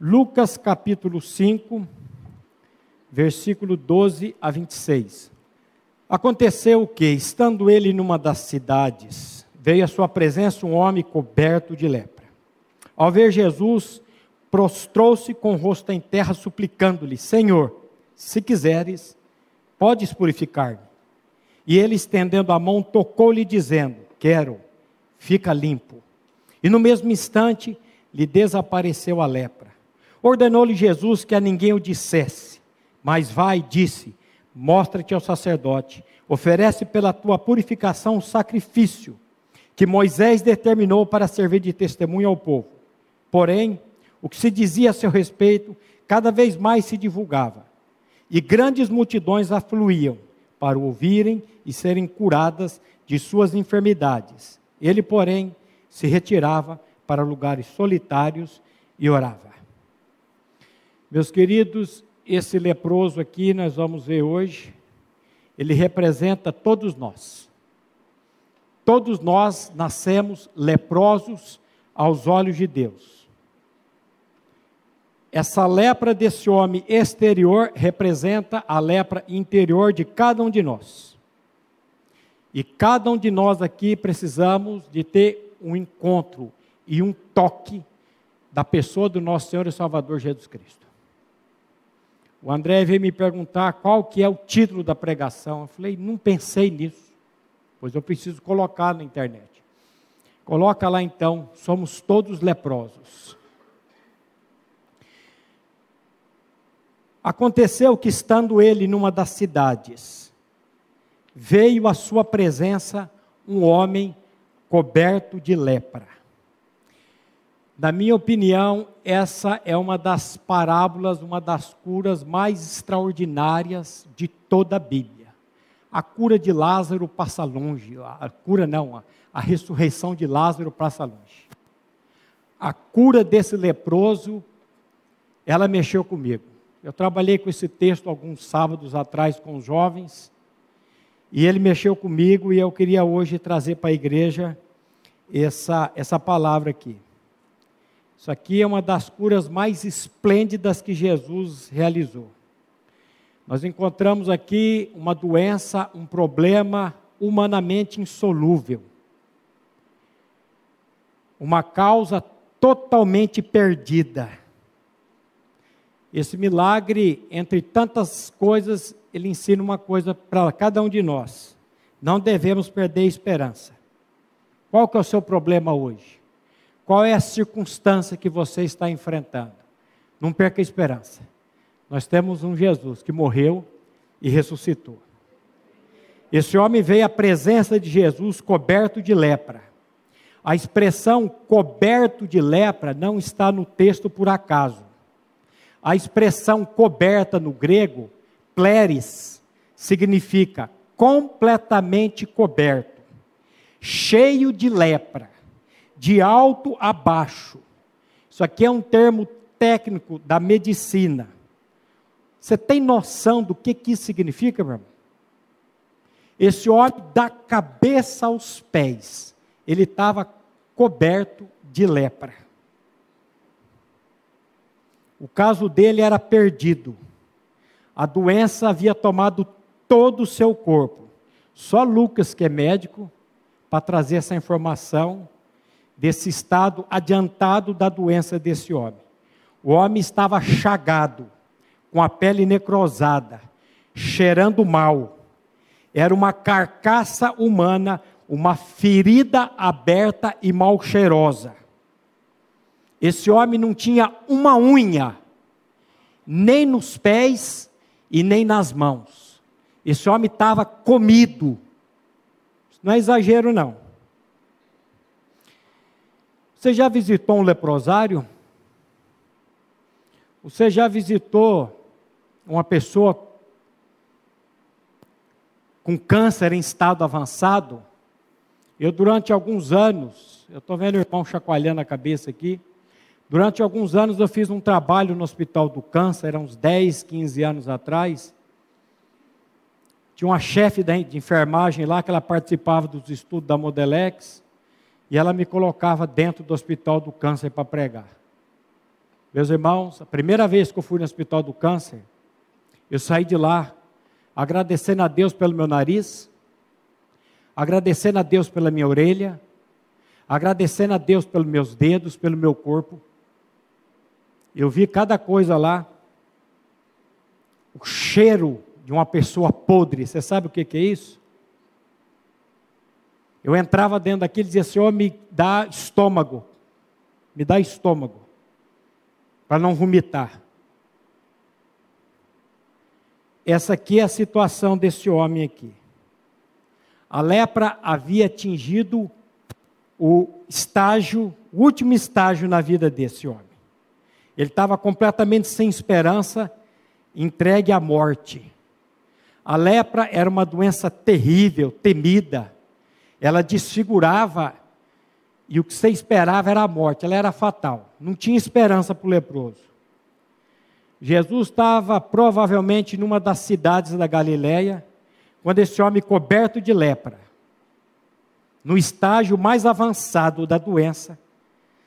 Lucas 0.00 0.56
capítulo 0.56 1.20
5, 1.20 1.84
versículo 3.10 3.76
12 3.76 4.36
a 4.40 4.48
26. 4.48 5.32
Aconteceu 6.08 6.86
que, 6.86 7.06
estando 7.06 7.68
ele 7.68 7.92
numa 7.92 8.16
das 8.16 8.38
cidades, 8.38 9.44
veio 9.60 9.84
à 9.84 9.88
sua 9.88 10.08
presença 10.08 10.64
um 10.64 10.74
homem 10.74 11.02
coberto 11.02 11.74
de 11.74 11.88
lepra. 11.88 12.26
Ao 12.96 13.10
ver 13.10 13.32
Jesus, 13.32 14.00
prostrou-se 14.52 15.34
com 15.34 15.54
o 15.54 15.56
rosto 15.56 15.90
em 15.90 15.98
terra, 15.98 16.32
suplicando-lhe: 16.32 17.16
Senhor, 17.16 17.74
se 18.14 18.40
quiseres, 18.40 19.16
podes 19.76 20.12
purificar-me. 20.12 20.78
E 21.66 21.76
ele, 21.76 21.96
estendendo 21.96 22.52
a 22.52 22.58
mão, 22.60 22.84
tocou-lhe, 22.84 23.44
dizendo: 23.44 23.96
Quero, 24.16 24.60
fica 25.18 25.52
limpo. 25.52 25.96
E 26.62 26.70
no 26.70 26.78
mesmo 26.78 27.10
instante 27.10 27.76
lhe 28.14 28.26
desapareceu 28.26 29.20
a 29.20 29.26
lepra. 29.26 29.67
Ordenou-lhe 30.22 30.74
Jesus 30.74 31.24
que 31.24 31.34
a 31.34 31.40
ninguém 31.40 31.72
o 31.72 31.80
dissesse, 31.80 32.60
mas 33.02 33.30
vai, 33.30 33.62
disse: 33.62 34.14
Mostra-te 34.54 35.14
ao 35.14 35.20
sacerdote, 35.20 36.04
oferece 36.28 36.84
pela 36.84 37.12
tua 37.12 37.38
purificação 37.38 38.16
um 38.16 38.20
sacrifício 38.20 39.18
que 39.76 39.86
Moisés 39.86 40.42
determinou 40.42 41.06
para 41.06 41.28
servir 41.28 41.60
de 41.60 41.72
testemunho 41.72 42.28
ao 42.28 42.36
povo. 42.36 42.66
Porém, 43.30 43.80
o 44.20 44.28
que 44.28 44.36
se 44.36 44.50
dizia 44.50 44.90
a 44.90 44.92
seu 44.92 45.10
respeito 45.10 45.76
cada 46.06 46.32
vez 46.32 46.56
mais 46.56 46.84
se 46.84 46.96
divulgava, 46.96 47.66
e 48.30 48.40
grandes 48.40 48.88
multidões 48.88 49.52
afluíam 49.52 50.18
para 50.58 50.78
ouvirem 50.78 51.42
e 51.64 51.72
serem 51.72 52.06
curadas 52.06 52.80
de 53.06 53.18
suas 53.18 53.54
enfermidades. 53.54 54.58
Ele, 54.80 55.02
porém, 55.02 55.54
se 55.88 56.06
retirava 56.06 56.80
para 57.06 57.22
lugares 57.22 57.66
solitários 57.66 58.60
e 58.98 59.08
orava. 59.08 59.48
Meus 61.10 61.30
queridos, 61.30 62.04
esse 62.26 62.58
leproso 62.58 63.20
aqui, 63.20 63.54
nós 63.54 63.76
vamos 63.76 64.04
ver 64.04 64.22
hoje, 64.22 64.74
ele 65.56 65.72
representa 65.72 66.52
todos 66.52 66.94
nós. 66.94 67.48
Todos 68.84 69.20
nós 69.20 69.72
nascemos 69.74 70.50
leprosos 70.54 71.60
aos 71.94 72.26
olhos 72.26 72.56
de 72.56 72.66
Deus. 72.66 73.26
Essa 75.32 75.66
lepra 75.66 76.14
desse 76.14 76.48
homem 76.48 76.84
exterior 76.88 77.72
representa 77.74 78.64
a 78.66 78.78
lepra 78.78 79.24
interior 79.28 79.92
de 79.92 80.04
cada 80.04 80.42
um 80.42 80.50
de 80.50 80.62
nós. 80.62 81.16
E 82.52 82.64
cada 82.64 83.10
um 83.10 83.16
de 83.16 83.30
nós 83.30 83.60
aqui 83.60 83.94
precisamos 83.94 84.84
de 84.90 85.04
ter 85.04 85.56
um 85.60 85.76
encontro 85.76 86.50
e 86.86 87.02
um 87.02 87.12
toque 87.12 87.84
da 88.50 88.64
pessoa 88.64 89.08
do 89.08 89.20
nosso 89.20 89.50
Senhor 89.50 89.66
e 89.66 89.72
Salvador 89.72 90.18
Jesus 90.18 90.46
Cristo. 90.46 90.87
O 92.42 92.52
André 92.52 92.84
veio 92.84 93.00
me 93.00 93.10
perguntar 93.10 93.72
qual 93.74 94.04
que 94.04 94.22
é 94.22 94.28
o 94.28 94.34
título 94.34 94.84
da 94.84 94.94
pregação. 94.94 95.62
Eu 95.62 95.66
falei, 95.66 95.96
não 95.96 96.16
pensei 96.16 96.70
nisso, 96.70 97.12
pois 97.80 97.94
eu 97.94 98.02
preciso 98.02 98.40
colocar 98.40 98.94
na 98.94 99.02
internet. 99.02 99.48
Coloca 100.44 100.88
lá 100.88 101.02
então, 101.02 101.50
somos 101.54 102.00
todos 102.00 102.40
leprosos. 102.40 103.36
Aconteceu 107.22 107.96
que, 107.96 108.08
estando 108.08 108.62
ele 108.62 108.86
numa 108.86 109.10
das 109.10 109.30
cidades, 109.30 110.32
veio 111.34 111.86
à 111.86 111.92
sua 111.92 112.24
presença 112.24 113.10
um 113.46 113.62
homem 113.62 114.16
coberto 114.68 115.40
de 115.40 115.54
lepra. 115.54 116.17
Na 117.78 117.92
minha 117.92 118.12
opinião, 118.12 118.88
essa 119.04 119.60
é 119.64 119.76
uma 119.76 119.96
das 119.96 120.36
parábolas, 120.36 121.22
uma 121.22 121.40
das 121.40 121.74
curas 121.74 122.24
mais 122.24 122.60
extraordinárias 122.60 124.04
de 124.16 124.26
toda 124.26 124.74
a 124.74 124.80
Bíblia. 124.80 125.28
A 125.90 126.02
cura 126.02 126.40
de 126.40 126.52
Lázaro 126.52 127.06
passa 127.06 127.44
longe, 127.44 127.96
a 127.96 128.28
cura 128.28 128.66
não, 128.66 128.96
a, 128.96 129.04
a 129.32 129.40
ressurreição 129.40 130.12
de 130.12 130.26
Lázaro 130.26 130.72
passa 130.72 131.04
longe. 131.04 131.48
A 132.58 132.72
cura 132.72 133.22
desse 133.22 133.56
leproso, 133.56 134.42
ela 135.46 135.68
mexeu 135.68 136.02
comigo. 136.02 136.42
Eu 136.82 136.92
trabalhei 136.92 137.38
com 137.38 137.48
esse 137.48 137.68
texto 137.68 138.10
alguns 138.10 138.44
sábados 138.44 138.92
atrás 138.92 139.38
com 139.38 139.54
os 139.54 139.64
jovens, 139.64 140.32
e 141.30 141.46
ele 141.46 141.60
mexeu 141.60 141.94
comigo 141.94 142.52
e 142.52 142.58
eu 142.58 142.72
queria 142.72 143.04
hoje 143.04 143.38
trazer 143.38 143.76
para 143.76 143.90
a 143.90 143.92
igreja 143.92 144.58
essa, 145.32 145.92
essa 145.94 146.18
palavra 146.18 146.70
aqui. 146.70 146.98
Isso 148.18 148.32
aqui 148.32 148.60
é 148.60 148.66
uma 148.66 148.82
das 148.82 149.08
curas 149.08 149.48
mais 149.48 149.84
esplêndidas 149.84 150.82
que 150.82 150.92
Jesus 150.92 151.68
realizou. 151.68 152.28
Nós 153.46 153.62
encontramos 153.62 154.28
aqui 154.28 154.90
uma 154.92 155.14
doença, 155.14 155.88
um 155.94 156.04
problema 156.04 156.92
humanamente 157.20 158.00
insolúvel. 158.00 158.82
Uma 161.38 161.62
causa 161.62 162.20
totalmente 162.60 163.40
perdida. 163.40 164.28
Esse 166.12 166.36
milagre, 166.36 167.24
entre 167.30 167.62
tantas 167.62 168.30
coisas, 168.36 168.96
ele 169.14 169.28
ensina 169.28 169.62
uma 169.62 169.78
coisa 169.78 170.12
para 170.12 170.50
cada 170.50 170.82
um 170.82 170.88
de 170.88 171.02
nós. 171.02 171.56
Não 172.02 172.18
devemos 172.18 172.68
perder 172.68 173.02
a 173.02 173.04
esperança. 173.04 173.72
Qual 174.72 174.88
que 174.88 174.96
é 174.96 175.00
o 175.00 175.04
seu 175.04 175.22
problema 175.22 175.72
hoje? 175.72 176.17
Qual 176.88 177.04
é 177.04 177.12
a 177.12 177.20
circunstância 177.20 178.16
que 178.16 178.30
você 178.30 178.64
está 178.64 178.88
enfrentando? 178.88 179.52
Não 180.18 180.32
perca 180.32 180.58
a 180.58 180.62
esperança. 180.62 181.20
Nós 181.90 182.06
temos 182.06 182.42
um 182.42 182.56
Jesus 182.56 183.02
que 183.02 183.12
morreu 183.12 183.62
e 184.22 184.30
ressuscitou. 184.30 184.98
Esse 186.32 186.56
homem 186.56 186.80
veio 186.80 187.04
à 187.04 187.08
presença 187.10 187.78
de 187.78 187.90
Jesus 187.90 188.40
coberto 188.40 189.02
de 189.02 189.14
lepra. 189.14 189.62
A 190.42 190.54
expressão 190.54 191.28
coberto 191.28 192.26
de 192.26 192.40
lepra 192.40 192.94
não 192.94 193.18
está 193.18 193.52
no 193.52 193.66
texto 193.66 194.08
por 194.08 194.26
acaso. 194.26 194.82
A 195.82 195.94
expressão 195.94 196.64
coberta 196.64 197.38
no 197.38 197.52
grego, 197.52 198.08
pleris, 198.54 199.42
significa 199.76 200.70
completamente 200.96 202.24
coberto, 202.24 203.02
cheio 203.78 204.50
de 204.50 204.70
lepra 204.70 205.36
de 205.98 206.20
alto 206.20 206.76
a 206.78 206.92
baixo. 206.92 207.58
Isso 208.30 208.44
aqui 208.44 208.64
é 208.64 208.70
um 208.70 208.80
termo 208.80 209.26
técnico 209.58 210.18
da 210.20 210.38
medicina. 210.38 211.28
Você 212.40 212.56
tem 212.56 212.80
noção 212.80 213.42
do 213.42 213.54
que, 213.54 213.74
que 213.74 213.92
isso 213.92 214.04
significa, 214.04 214.62
meu 214.62 214.74
irmão? 214.74 214.88
Esse 216.38 216.70
homem, 216.70 217.02
da 217.12 217.28
cabeça 217.28 218.26
aos 218.26 218.60
pés, 218.60 219.34
ele 219.66 219.82
estava 219.82 220.28
coberto 220.76 221.48
de 221.64 221.84
lepra. 221.84 222.32
O 225.18 225.26
caso 225.26 225.68
dele 225.68 226.00
era 226.00 226.18
perdido. 226.18 226.96
A 227.94 228.06
doença 228.06 228.68
havia 228.68 228.94
tomado 228.94 229.44
todo 229.88 230.22
o 230.22 230.26
seu 230.26 230.54
corpo. 230.54 231.08
Só 231.52 231.82
Lucas, 231.82 232.34
que 232.34 232.44
é 232.44 232.48
médico, 232.48 233.10
para 233.68 233.80
trazer 233.80 234.16
essa 234.16 234.36
informação 234.36 235.28
desse 235.98 236.28
estado 236.28 236.86
adiantado 236.88 237.74
da 237.74 237.88
doença 237.88 238.38
desse 238.38 238.72
homem. 238.72 239.00
O 239.62 239.72
homem 239.72 240.00
estava 240.00 240.40
chagado, 240.40 241.28
com 241.90 242.00
a 242.00 242.08
pele 242.08 242.46
necrosada, 242.46 243.40
cheirando 243.92 244.64
mal. 244.64 245.18
Era 245.92 246.14
uma 246.14 246.32
carcaça 246.32 247.32
humana, 247.32 248.00
uma 248.28 248.54
ferida 248.54 249.50
aberta 249.58 250.36
e 250.40 250.52
mal 250.52 250.80
cheirosa. 250.80 251.56
Esse 253.00 253.30
homem 253.30 253.58
não 253.58 253.74
tinha 253.74 254.14
uma 254.28 254.56
unha, 254.56 255.16
nem 256.24 256.64
nos 256.64 256.96
pés 256.96 257.68
e 258.10 258.22
nem 258.22 258.44
nas 258.44 258.72
mãos. 258.72 259.42
Esse 259.84 260.08
homem 260.08 260.30
estava 260.30 260.64
comido. 260.64 261.58
Não 262.82 262.92
é 262.92 262.98
exagero, 262.98 263.52
não. 263.52 263.87
Você 266.58 266.74
já 266.74 266.88
visitou 266.88 267.38
um 267.38 267.42
leprosário? 267.42 268.26
Você 270.42 270.68
já 270.68 270.88
visitou 270.88 271.88
uma 272.44 272.64
pessoa 272.64 273.16
com 275.84 275.96
câncer 275.96 276.52
em 276.52 276.58
estado 276.58 277.04
avançado? 277.04 277.80
Eu, 278.78 278.90
durante 278.90 279.32
alguns 279.32 279.70
anos, 279.70 280.46
eu 280.50 280.58
estou 280.58 280.76
vendo 280.76 280.96
o 280.96 280.98
irmão 280.98 281.24
chacoalhando 281.24 281.80
a 281.80 281.84
cabeça 281.84 282.30
aqui. 282.30 282.60
Durante 283.30 283.62
alguns 283.62 283.94
anos 283.94 284.18
eu 284.18 284.26
fiz 284.26 284.50
um 284.50 284.58
trabalho 284.58 285.14
no 285.14 285.22
Hospital 285.22 285.68
do 285.68 285.80
Câncer, 285.80 286.26
eram 286.26 286.42
uns 286.42 286.56
10, 286.56 287.04
15 287.04 287.42
anos 287.44 287.68
atrás. 287.68 288.34
Tinha 290.16 290.28
uma 290.28 290.40
chefe 290.40 290.82
de 290.82 291.16
enfermagem 291.16 291.86
lá 291.86 292.02
que 292.02 292.10
ela 292.10 292.20
participava 292.20 292.88
dos 292.88 293.08
estudos 293.10 293.46
da 293.46 293.56
Modelex. 293.56 294.42
E 295.10 295.16
ela 295.16 295.32
me 295.32 295.44
colocava 295.44 296.06
dentro 296.06 296.44
do 296.44 296.52
hospital 296.52 297.00
do 297.00 297.10
câncer 297.10 297.50
para 297.50 297.64
pregar. 297.64 298.08
Meus 299.32 299.50
irmãos, 299.50 300.00
a 300.00 300.06
primeira 300.06 300.48
vez 300.48 300.72
que 300.72 300.78
eu 300.78 300.82
fui 300.82 300.98
no 300.98 301.04
Hospital 301.04 301.42
do 301.42 301.52
Câncer, 301.52 302.00
eu 302.90 302.98
saí 302.98 303.24
de 303.24 303.36
lá 303.36 303.74
agradecendo 304.34 305.02
a 305.02 305.08
Deus 305.08 305.32
pelo 305.32 305.54
meu 305.54 305.66
nariz, 305.66 306.30
agradecendo 307.54 308.18
a 308.18 308.22
Deus 308.22 308.48
pela 308.48 308.70
minha 308.70 308.86
orelha, 308.88 309.40
agradecendo 310.28 310.94
a 310.94 310.98
Deus 310.98 311.24
pelos 311.24 311.46
meus 311.46 311.74
dedos, 311.74 312.16
pelo 312.16 312.36
meu 312.36 312.54
corpo. 312.54 313.00
Eu 314.54 314.70
vi 314.70 314.86
cada 314.86 315.18
coisa 315.18 315.56
lá. 315.56 315.86
O 317.74 317.84
cheiro 317.84 318.62
de 318.84 318.92
uma 318.92 319.06
pessoa 319.06 319.52
podre. 319.52 320.06
Você 320.06 320.20
sabe 320.22 320.46
o 320.46 320.50
que, 320.50 320.66
é 320.76 320.80
isso? 320.80 321.20
Eu 323.42 323.54
entrava 323.56 324.00
dentro 324.00 324.20
daquilo 324.20 324.46
e 324.46 324.48
dizia: 324.48 324.64
Senhor, 324.64 324.92
me 324.92 325.18
dá 325.30 325.66
estômago. 325.70 326.44
Me 327.34 327.44
dá 327.44 327.60
estômago. 327.60 328.20
Para 329.46 329.58
não 329.58 329.74
vomitar. 329.74 330.40
Essa 333.46 333.72
aqui 333.74 334.00
é 334.00 334.02
a 334.02 334.08
situação 334.08 334.76
desse 334.76 335.08
homem 335.08 335.44
aqui. 335.44 335.72
A 337.08 337.22
lepra 337.22 337.78
havia 337.82 338.26
atingido 338.26 339.10
o 339.98 340.28
estágio, 340.48 341.34
o 341.50 341.62
último 341.62 341.94
estágio 341.94 342.46
na 342.46 342.60
vida 342.60 342.90
desse 342.90 343.26
homem. 343.26 343.48
Ele 344.36 344.50
estava 344.50 344.76
completamente 344.76 345.48
sem 345.48 345.68
esperança, 345.68 346.52
entregue 347.14 347.72
à 347.72 347.80
morte. 347.80 348.52
A 349.44 349.56
lepra 349.56 350.08
era 350.12 350.28
uma 350.28 350.44
doença 350.44 350.90
terrível, 350.90 351.72
temida. 351.72 352.54
Ela 353.20 353.42
desfigurava 353.42 354.54
e 355.48 355.58
o 355.58 355.64
que 355.64 355.72
você 355.72 355.88
esperava 355.88 356.50
era 356.50 356.62
a 356.62 356.68
morte, 356.68 357.04
ela 357.06 357.14
era 357.14 357.32
fatal. 357.32 357.90
Não 357.98 358.14
tinha 358.14 358.36
esperança 358.36 358.94
para 358.94 359.06
o 359.06 359.10
leproso. 359.10 359.68
Jesus 361.00 361.48
estava 361.48 362.00
provavelmente 362.00 362.96
numa 362.96 363.18
das 363.18 363.38
cidades 363.38 363.92
da 363.92 364.06
Galiléia, 364.06 364.84
quando 365.42 365.60
esse 365.60 365.80
homem 365.80 366.02
coberto 366.02 366.60
de 366.60 366.72
lepra, 366.72 367.18
no 368.62 368.76
estágio 368.76 369.38
mais 369.38 369.64
avançado 369.64 370.46
da 370.46 370.58
doença, 370.58 371.18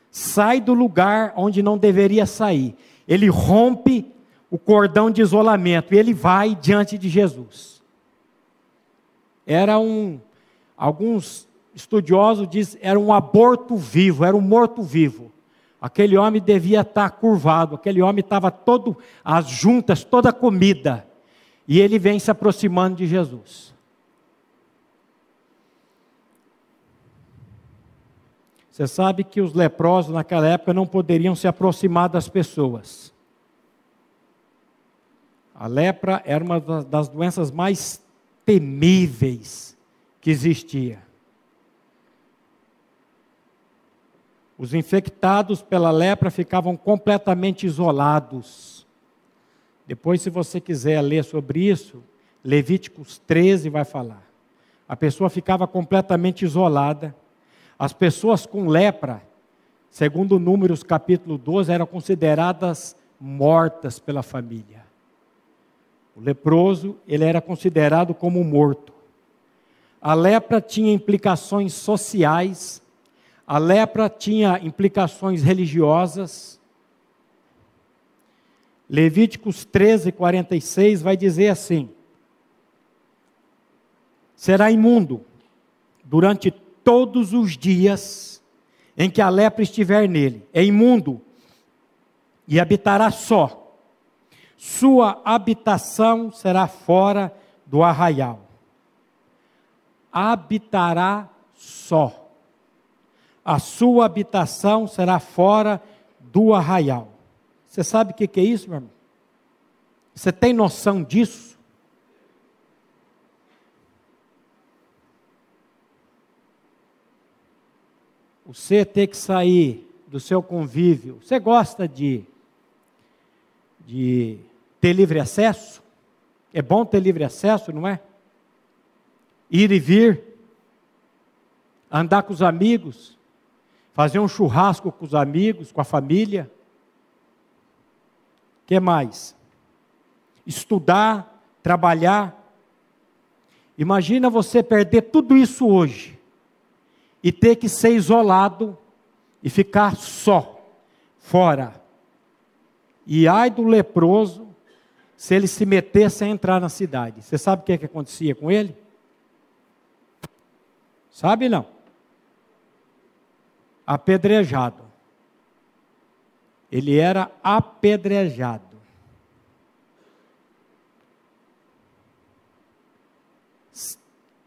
sai 0.10 0.60
do 0.60 0.74
lugar 0.74 1.34
onde 1.36 1.62
não 1.62 1.78
deveria 1.78 2.26
sair. 2.26 2.76
Ele 3.08 3.28
rompe 3.28 4.12
o 4.50 4.58
cordão 4.58 5.12
de 5.12 5.22
isolamento 5.22 5.94
e 5.94 5.98
ele 5.98 6.14
vai 6.14 6.56
diante 6.56 6.98
de 6.98 7.08
Jesus. 7.10 7.82
Era 9.46 9.78
um, 9.78 10.20
alguns 10.82 11.48
estudiosos 11.76 12.50
dizem, 12.50 12.80
era 12.82 13.00
um 13.00 13.14
aborto 13.14 13.78
vivo, 13.78 14.26
era 14.26 14.36
um 14.36 14.42
morto 14.42 14.82
vivo. 14.82 15.32
Aquele 15.80 16.18
homem 16.18 16.42
devia 16.42 16.82
estar 16.82 17.08
curvado, 17.12 17.76
aquele 17.76 18.02
homem 18.02 18.22
estava 18.22 18.50
todo, 18.50 18.98
as 19.24 19.48
juntas, 19.48 20.04
toda 20.04 20.34
comida. 20.34 21.08
E 21.68 21.80
ele 21.80 22.00
vem 22.00 22.18
se 22.18 22.32
aproximando 22.32 22.96
de 22.96 23.06
Jesus. 23.06 23.76
Você 28.72 28.88
sabe 28.88 29.24
que 29.24 29.40
os 29.40 29.54
leprosos 29.54 30.12
naquela 30.12 30.48
época 30.48 30.74
não 30.74 30.88
poderiam 30.88 31.36
se 31.36 31.48
aproximar 31.48 32.10
das 32.10 32.28
pessoas. 32.28 33.14
A 35.54 35.68
lepra 35.68 36.24
era 36.26 36.44
uma 36.44 36.60
das 36.60 37.08
doenças 37.08 37.52
mais 37.52 38.04
temíveis 38.44 39.71
que 40.22 40.30
existia. 40.30 41.02
Os 44.58 44.76
infectados 44.76 45.64
pela 45.64 45.90
lepra 45.90 46.30
ficavam 46.30 46.78
completamente 46.78 47.66
isolados. 47.66 48.86
Depois, 49.88 50.22
se 50.22 50.30
você 50.30 50.62
quiser 50.62 51.02
ler 51.02 51.24
sobre 51.24 51.68
isso, 51.68 52.04
Levíticos 52.44 53.20
13 53.20 53.70
vai 53.70 53.84
falar. 53.84 54.24
A 54.88 54.96
pessoa 54.96 55.30
ficava 55.30 55.68
completamente 55.68 56.44
isolada. 56.44 57.16
As 57.78 57.94
pessoas 57.94 58.46
com 58.46 58.68
lepra, 58.68 59.24
segundo 59.90 60.40
Números 60.40 60.84
capítulo 60.84 61.38
12, 61.38 61.72
eram 61.72 61.86
consideradas 61.86 62.96
mortas 63.20 64.00
pela 64.00 64.22
família. 64.22 64.84
O 66.16 66.20
leproso, 66.20 66.98
ele 67.08 67.24
era 67.24 67.42
considerado 67.42 68.14
como 68.14 68.44
morto. 68.44 68.91
A 70.02 70.14
lepra 70.14 70.60
tinha 70.60 70.92
implicações 70.92 71.74
sociais 71.74 72.82
a 73.52 73.58
lepra 73.58 74.10
tinha 74.10 74.62
implicações 74.64 75.44
religiosas. 75.44 76.58
Levíticos 78.90 79.66
13, 79.66 80.14
46 80.14 81.02
vai 81.02 81.18
dizer 81.18 81.50
assim: 81.50 81.90
será 84.38 84.72
imundo 84.72 85.26
durante 86.06 86.50
todos 86.50 87.34
os 87.34 87.58
dias 87.58 88.42
em 88.98 89.10
que 89.10 89.22
a 89.22 89.28
lepra 89.28 89.64
estiver 89.64 90.08
nele. 90.08 90.48
É 90.54 90.64
imundo 90.64 91.20
e 92.48 92.58
habitará 92.58 93.12
só. 93.12 93.76
Sua 94.56 95.22
habitação 95.26 96.32
será 96.32 96.68
fora 96.68 97.36
do 97.66 97.84
arraial. 97.84 98.51
Habitará 100.12 101.30
só 101.54 102.22
a 103.44 103.60
sua 103.60 104.06
habitação 104.06 104.88
será 104.88 105.20
fora 105.20 105.82
do 106.20 106.54
arraial. 106.54 107.12
Você 107.68 107.84
sabe 107.84 108.12
o 108.12 108.16
que 108.16 108.40
é 108.40 108.44
isso, 108.44 108.70
meu 108.70 108.78
irmão? 108.78 108.92
Você 110.14 110.32
tem 110.32 110.54
noção 110.54 111.04
disso? 111.04 111.58
Você 118.46 118.84
ter 118.84 119.08
que 119.08 119.18
sair 119.18 119.88
do 120.08 120.20
seu 120.20 120.44
convívio. 120.44 121.20
Você 121.24 121.40
gosta 121.40 121.88
de, 121.88 122.26
de 123.88 124.38
ter 124.80 124.94
livre 124.94 125.20
acesso? 125.20 125.82
É 126.54 126.62
bom 126.62 126.86
ter 126.86 127.00
livre 127.00 127.24
acesso, 127.24 127.72
não 127.72 127.88
é? 127.88 128.02
Ir 129.52 129.72
e 129.72 129.80
vir, 129.80 130.24
andar 131.92 132.24
com 132.24 132.32
os 132.32 132.42
amigos, 132.42 133.18
fazer 133.94 134.20
um 134.20 134.28
churrasco 134.28 134.92
com 134.92 135.06
os 135.06 135.14
amigos, 135.14 135.72
com 135.72 135.82
a 135.82 135.84
família. 135.84 136.50
O 138.64 138.68
que 138.68 138.80
mais? 138.80 139.36
Estudar, 140.48 141.44
trabalhar. 141.62 142.38
Imagina 143.78 144.30
você 144.30 144.64
perder 144.64 145.04
tudo 145.04 145.36
isso 145.36 145.68
hoje 145.68 146.18
e 147.22 147.32
ter 147.32 147.58
que 147.58 147.68
ser 147.68 147.92
isolado 147.92 148.78
e 149.44 149.50
ficar 149.50 149.96
só, 149.96 150.60
fora. 151.20 151.82
E 153.06 153.28
ai 153.28 153.50
do 153.50 153.64
leproso 153.64 154.48
se 155.18 155.36
ele 155.36 155.48
se 155.48 155.66
metesse 155.66 156.24
a 156.24 156.28
entrar 156.28 156.60
na 156.60 156.70
cidade. 156.70 157.22
Você 157.22 157.38
sabe 157.38 157.62
o 157.62 157.66
que, 157.66 157.74
é 157.74 157.78
que 157.78 157.86
acontecia 157.86 158.34
com 158.34 158.50
ele? 158.50 158.76
Sabe 161.12 161.48
não? 161.48 161.66
apedrejado. 163.94 164.84
Ele 166.72 166.98
era 166.98 167.30
apedrejado. 167.44 168.64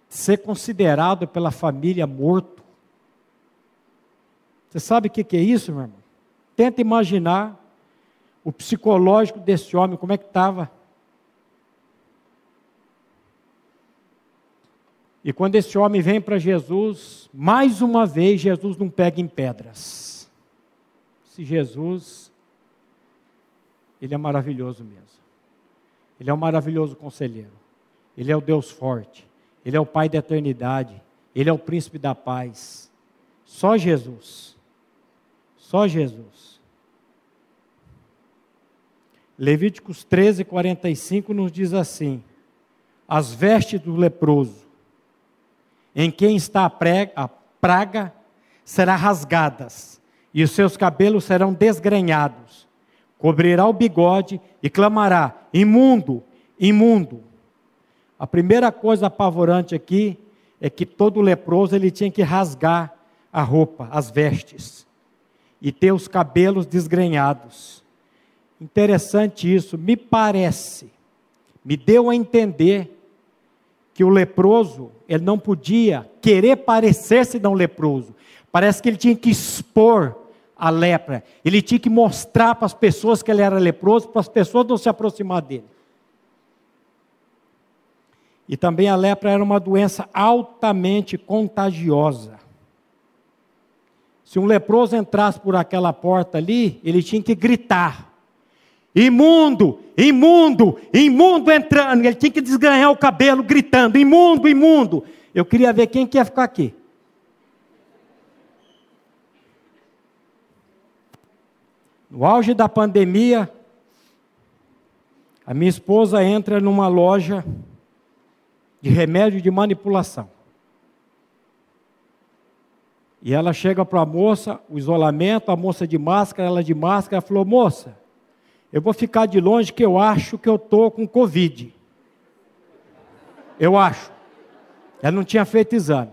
Ser 0.09 0.39
considerado 0.39 1.29
pela 1.29 1.51
família 1.51 2.07
morto. 2.07 2.63
Você 4.71 4.81
sabe 4.81 5.09
o 5.09 5.11
que 5.11 5.37
é 5.37 5.41
isso, 5.41 5.73
meu 5.73 5.83
irmão? 5.83 5.99
Tenta 6.57 6.81
imaginar 6.81 7.61
o 8.43 8.51
psicológico 8.51 9.39
desse 9.39 9.77
homem, 9.77 9.99
como 9.99 10.13
é 10.13 10.17
que 10.17 10.25
estava. 10.25 10.71
E 15.25 15.33
quando 15.33 15.55
esse 15.55 15.79
homem 15.79 16.03
vem 16.03 16.21
para 16.21 16.39
Jesus, 16.39 17.31
mais 17.33 17.81
uma 17.81 18.05
vez 18.05 18.43
Jesus 18.43 18.77
não 18.77 18.91
pega 18.91 19.23
em 19.23 19.27
pedras. 19.27 20.31
Se 21.25 21.43
Jesus, 21.43 22.31
ele 24.03 24.15
é 24.15 24.19
maravilhoso 24.19 24.85
mesmo. 24.85 25.25
Ele 26.21 26.29
é 26.29 26.35
um 26.35 26.37
maravilhoso 26.37 26.95
conselheiro. 26.95 27.53
Ele 28.17 28.31
é 28.31 28.37
o 28.37 28.41
Deus 28.41 28.71
forte. 28.71 29.27
Ele 29.65 29.77
é 29.77 29.81
o 29.81 29.87
Pai 29.87 30.11
da 30.11 30.19
eternidade. 30.19 31.03
Ele 31.35 31.49
é 31.49 31.53
o 31.53 31.59
príncipe 31.59 31.99
da 31.99 32.15
paz. 32.15 32.93
Só 33.47 33.79
Jesus. 33.79 34.55
Só 35.57 35.89
Jesus. 35.89 36.61
Levíticos 39.39 40.05
13, 40.05 40.45
45 40.45 41.33
nos 41.35 41.51
diz 41.51 41.73
assim: 41.73 42.23
As 43.09 43.33
vestes 43.35 43.81
do 43.81 43.97
leproso 43.97 44.64
em 45.95 46.11
quem 46.11 46.37
está 46.37 46.65
a, 46.65 46.71
prega, 46.71 47.13
a 47.15 47.29
praga 47.29 48.13
será 48.65 48.97
rasgadas, 48.97 50.01
e 50.33 50.43
os 50.43 50.51
seus 50.51 50.77
cabelos 50.77 51.25
serão 51.25 51.53
desgrenhados, 51.53 52.67
cobrirá 53.19 53.67
o 53.67 53.73
bigode 53.73 54.41
e 54.63 54.69
clamará: 54.69 55.47
imundo, 55.53 56.23
imundo. 56.59 57.23
A 58.19 58.27
primeira 58.27 58.73
coisa 58.73 59.07
apavorante 59.07 59.75
aqui 59.75 60.19
é 60.61 60.71
que 60.71 60.87
todo 60.87 61.21
leproso 61.21 61.77
ele 61.77 61.91
tinha 61.91 62.11
que 62.11 62.23
rasgar 62.23 62.95
a 63.33 63.43
roupa, 63.43 63.89
as 63.91 64.11
vestes, 64.11 64.87
e 65.61 65.71
ter 65.71 65.93
os 65.93 66.09
cabelos 66.09 66.67
desgrenhados. 66.67 67.85
Interessante 68.61 69.53
isso, 69.53 69.77
me 69.77 69.97
parece, 69.97 70.91
me 71.65 71.77
deu 71.77 72.09
a 72.09 72.15
entender 72.15 72.94
que 73.95 74.03
o 74.03 74.09
leproso, 74.09 74.91
ele 75.09 75.25
não 75.25 75.39
podia 75.39 76.11
querer 76.21 76.57
parecer-se 76.57 77.39
não 77.39 77.55
leproso. 77.55 78.13
Parece 78.51 78.83
que 78.83 78.89
ele 78.89 78.97
tinha 78.97 79.15
que 79.15 79.31
expor 79.31 80.17
a 80.57 80.69
lepra. 80.69 81.23
Ele 81.45 81.63
tinha 81.63 81.79
que 81.79 81.89
mostrar 81.89 82.57
para 82.57 82.67
as 82.67 82.75
pessoas 82.75 83.23
que 83.23 83.31
ele 83.31 83.41
era 83.41 83.59
leproso, 83.59 84.09
para 84.09 84.21
as 84.21 84.29
pessoas 84.29 84.67
não 84.67 84.77
se 84.77 84.89
aproximar 84.89 85.41
dele. 85.43 85.65
E 88.49 88.57
também 88.57 88.89
a 88.89 88.97
lepra 88.97 89.31
era 89.31 89.43
uma 89.43 89.61
doença 89.61 90.09
altamente 90.13 91.17
contagiosa. 91.17 92.39
Se 94.25 94.39
um 94.39 94.45
leproso 94.45 94.97
entrasse 94.97 95.39
por 95.39 95.55
aquela 95.55 95.93
porta 95.93 96.39
ali, 96.39 96.81
ele 96.83 97.03
tinha 97.03 97.23
que 97.23 97.35
gritar: 97.35 98.13
imundo, 98.95 99.81
imundo, 99.97 100.79
imundo 100.93 101.51
entrando. 101.51 102.05
Ele 102.05 102.15
tinha 102.15 102.31
que 102.31 102.41
desganhar 102.41 102.91
o 102.91 102.97
cabelo 102.97 103.43
gritando: 103.43 103.99
imundo, 103.99 104.49
imundo. 104.49 105.05
Eu 105.35 105.45
queria 105.45 105.73
ver 105.73 105.89
quem 105.89 106.07
que 106.07 106.17
ia 106.17 106.25
ficar 106.25 106.45
aqui. 106.45 106.73
No 112.09 112.25
auge 112.25 112.55
da 112.55 112.69
pandemia, 112.69 113.53
a 115.45 115.53
minha 115.53 115.69
esposa 115.69 116.23
entra 116.23 116.61
numa 116.61 116.87
loja 116.87 117.45
de 118.81 118.89
remédio 118.89 119.43
de 119.43 119.51
manipulação. 119.51 120.31
E 123.21 123.33
ela 123.35 123.53
chega 123.53 123.85
para 123.85 124.03
a 124.03 124.07
moça, 124.07 124.61
o 124.69 124.79
isolamento, 124.79 125.51
a 125.51 125.57
moça 125.57 125.89
de 125.89 125.99
máscara, 125.99 126.47
ela 126.47 126.63
de 126.63 126.75
máscara, 126.75 127.21
falou: 127.21 127.45
Moça, 127.45 127.99
eu 128.75 128.83
vou 128.83 128.93
ficar 128.93 129.27
de 129.27 129.41
longe 129.41 129.73
que 129.73 129.85
eu 129.85 129.97
acho 129.97 130.37
que 130.37 130.49
eu 130.49 130.57
estou 130.57 130.91
com 130.91 131.07
Covid. 131.07 131.73
Eu 133.59 133.77
acho. 133.77 134.11
Ela 135.01 135.13
não 135.13 135.23
tinha 135.23 135.45
feito 135.45 135.77
exame. 135.77 136.11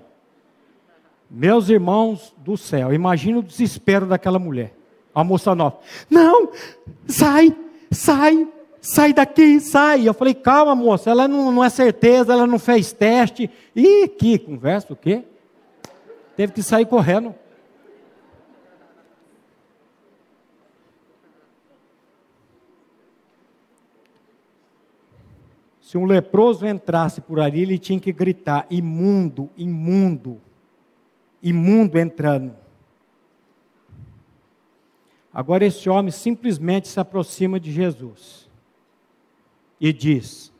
Meus 1.27 1.69
irmãos 1.69 2.35
do 2.37 2.55
céu, 2.55 2.93
imagina 2.93 3.39
o 3.39 3.43
desespero 3.43 4.05
daquela 4.05 4.37
mulher. 4.37 4.75
A 5.11 5.23
moça 5.23 5.55
nova. 5.55 5.79
Não, 6.07 6.51
sai, 7.07 7.51
sai, 7.89 8.47
sai 8.79 9.11
daqui, 9.11 9.59
sai. 9.59 10.07
Eu 10.07 10.13
falei, 10.13 10.35
calma, 10.35 10.75
moça, 10.75 11.09
ela 11.09 11.27
não, 11.27 11.51
não 11.51 11.63
é 11.63 11.69
certeza, 11.69 12.31
ela 12.31 12.45
não 12.45 12.59
fez 12.59 12.93
teste. 12.93 13.49
E 13.75 14.07
que 14.07 14.37
conversa, 14.37 14.93
o 14.93 14.95
quê? 14.95 15.23
Teve 16.37 16.53
que 16.53 16.61
sair 16.61 16.85
correndo. 16.85 17.33
Se 25.91 25.97
um 25.97 26.05
leproso 26.05 26.65
entrasse 26.65 27.19
por 27.19 27.37
ali, 27.37 27.63
ele 27.63 27.77
tinha 27.77 27.99
que 27.99 28.13
gritar: 28.13 28.65
imundo, 28.69 29.49
imundo, 29.57 30.39
imundo 31.43 31.99
entrando. 31.99 32.55
Agora, 35.33 35.65
esse 35.65 35.89
homem 35.89 36.09
simplesmente 36.09 36.87
se 36.87 36.97
aproxima 36.97 37.59
de 37.59 37.73
Jesus 37.73 38.49
e 39.81 39.91
diz: 39.91 40.53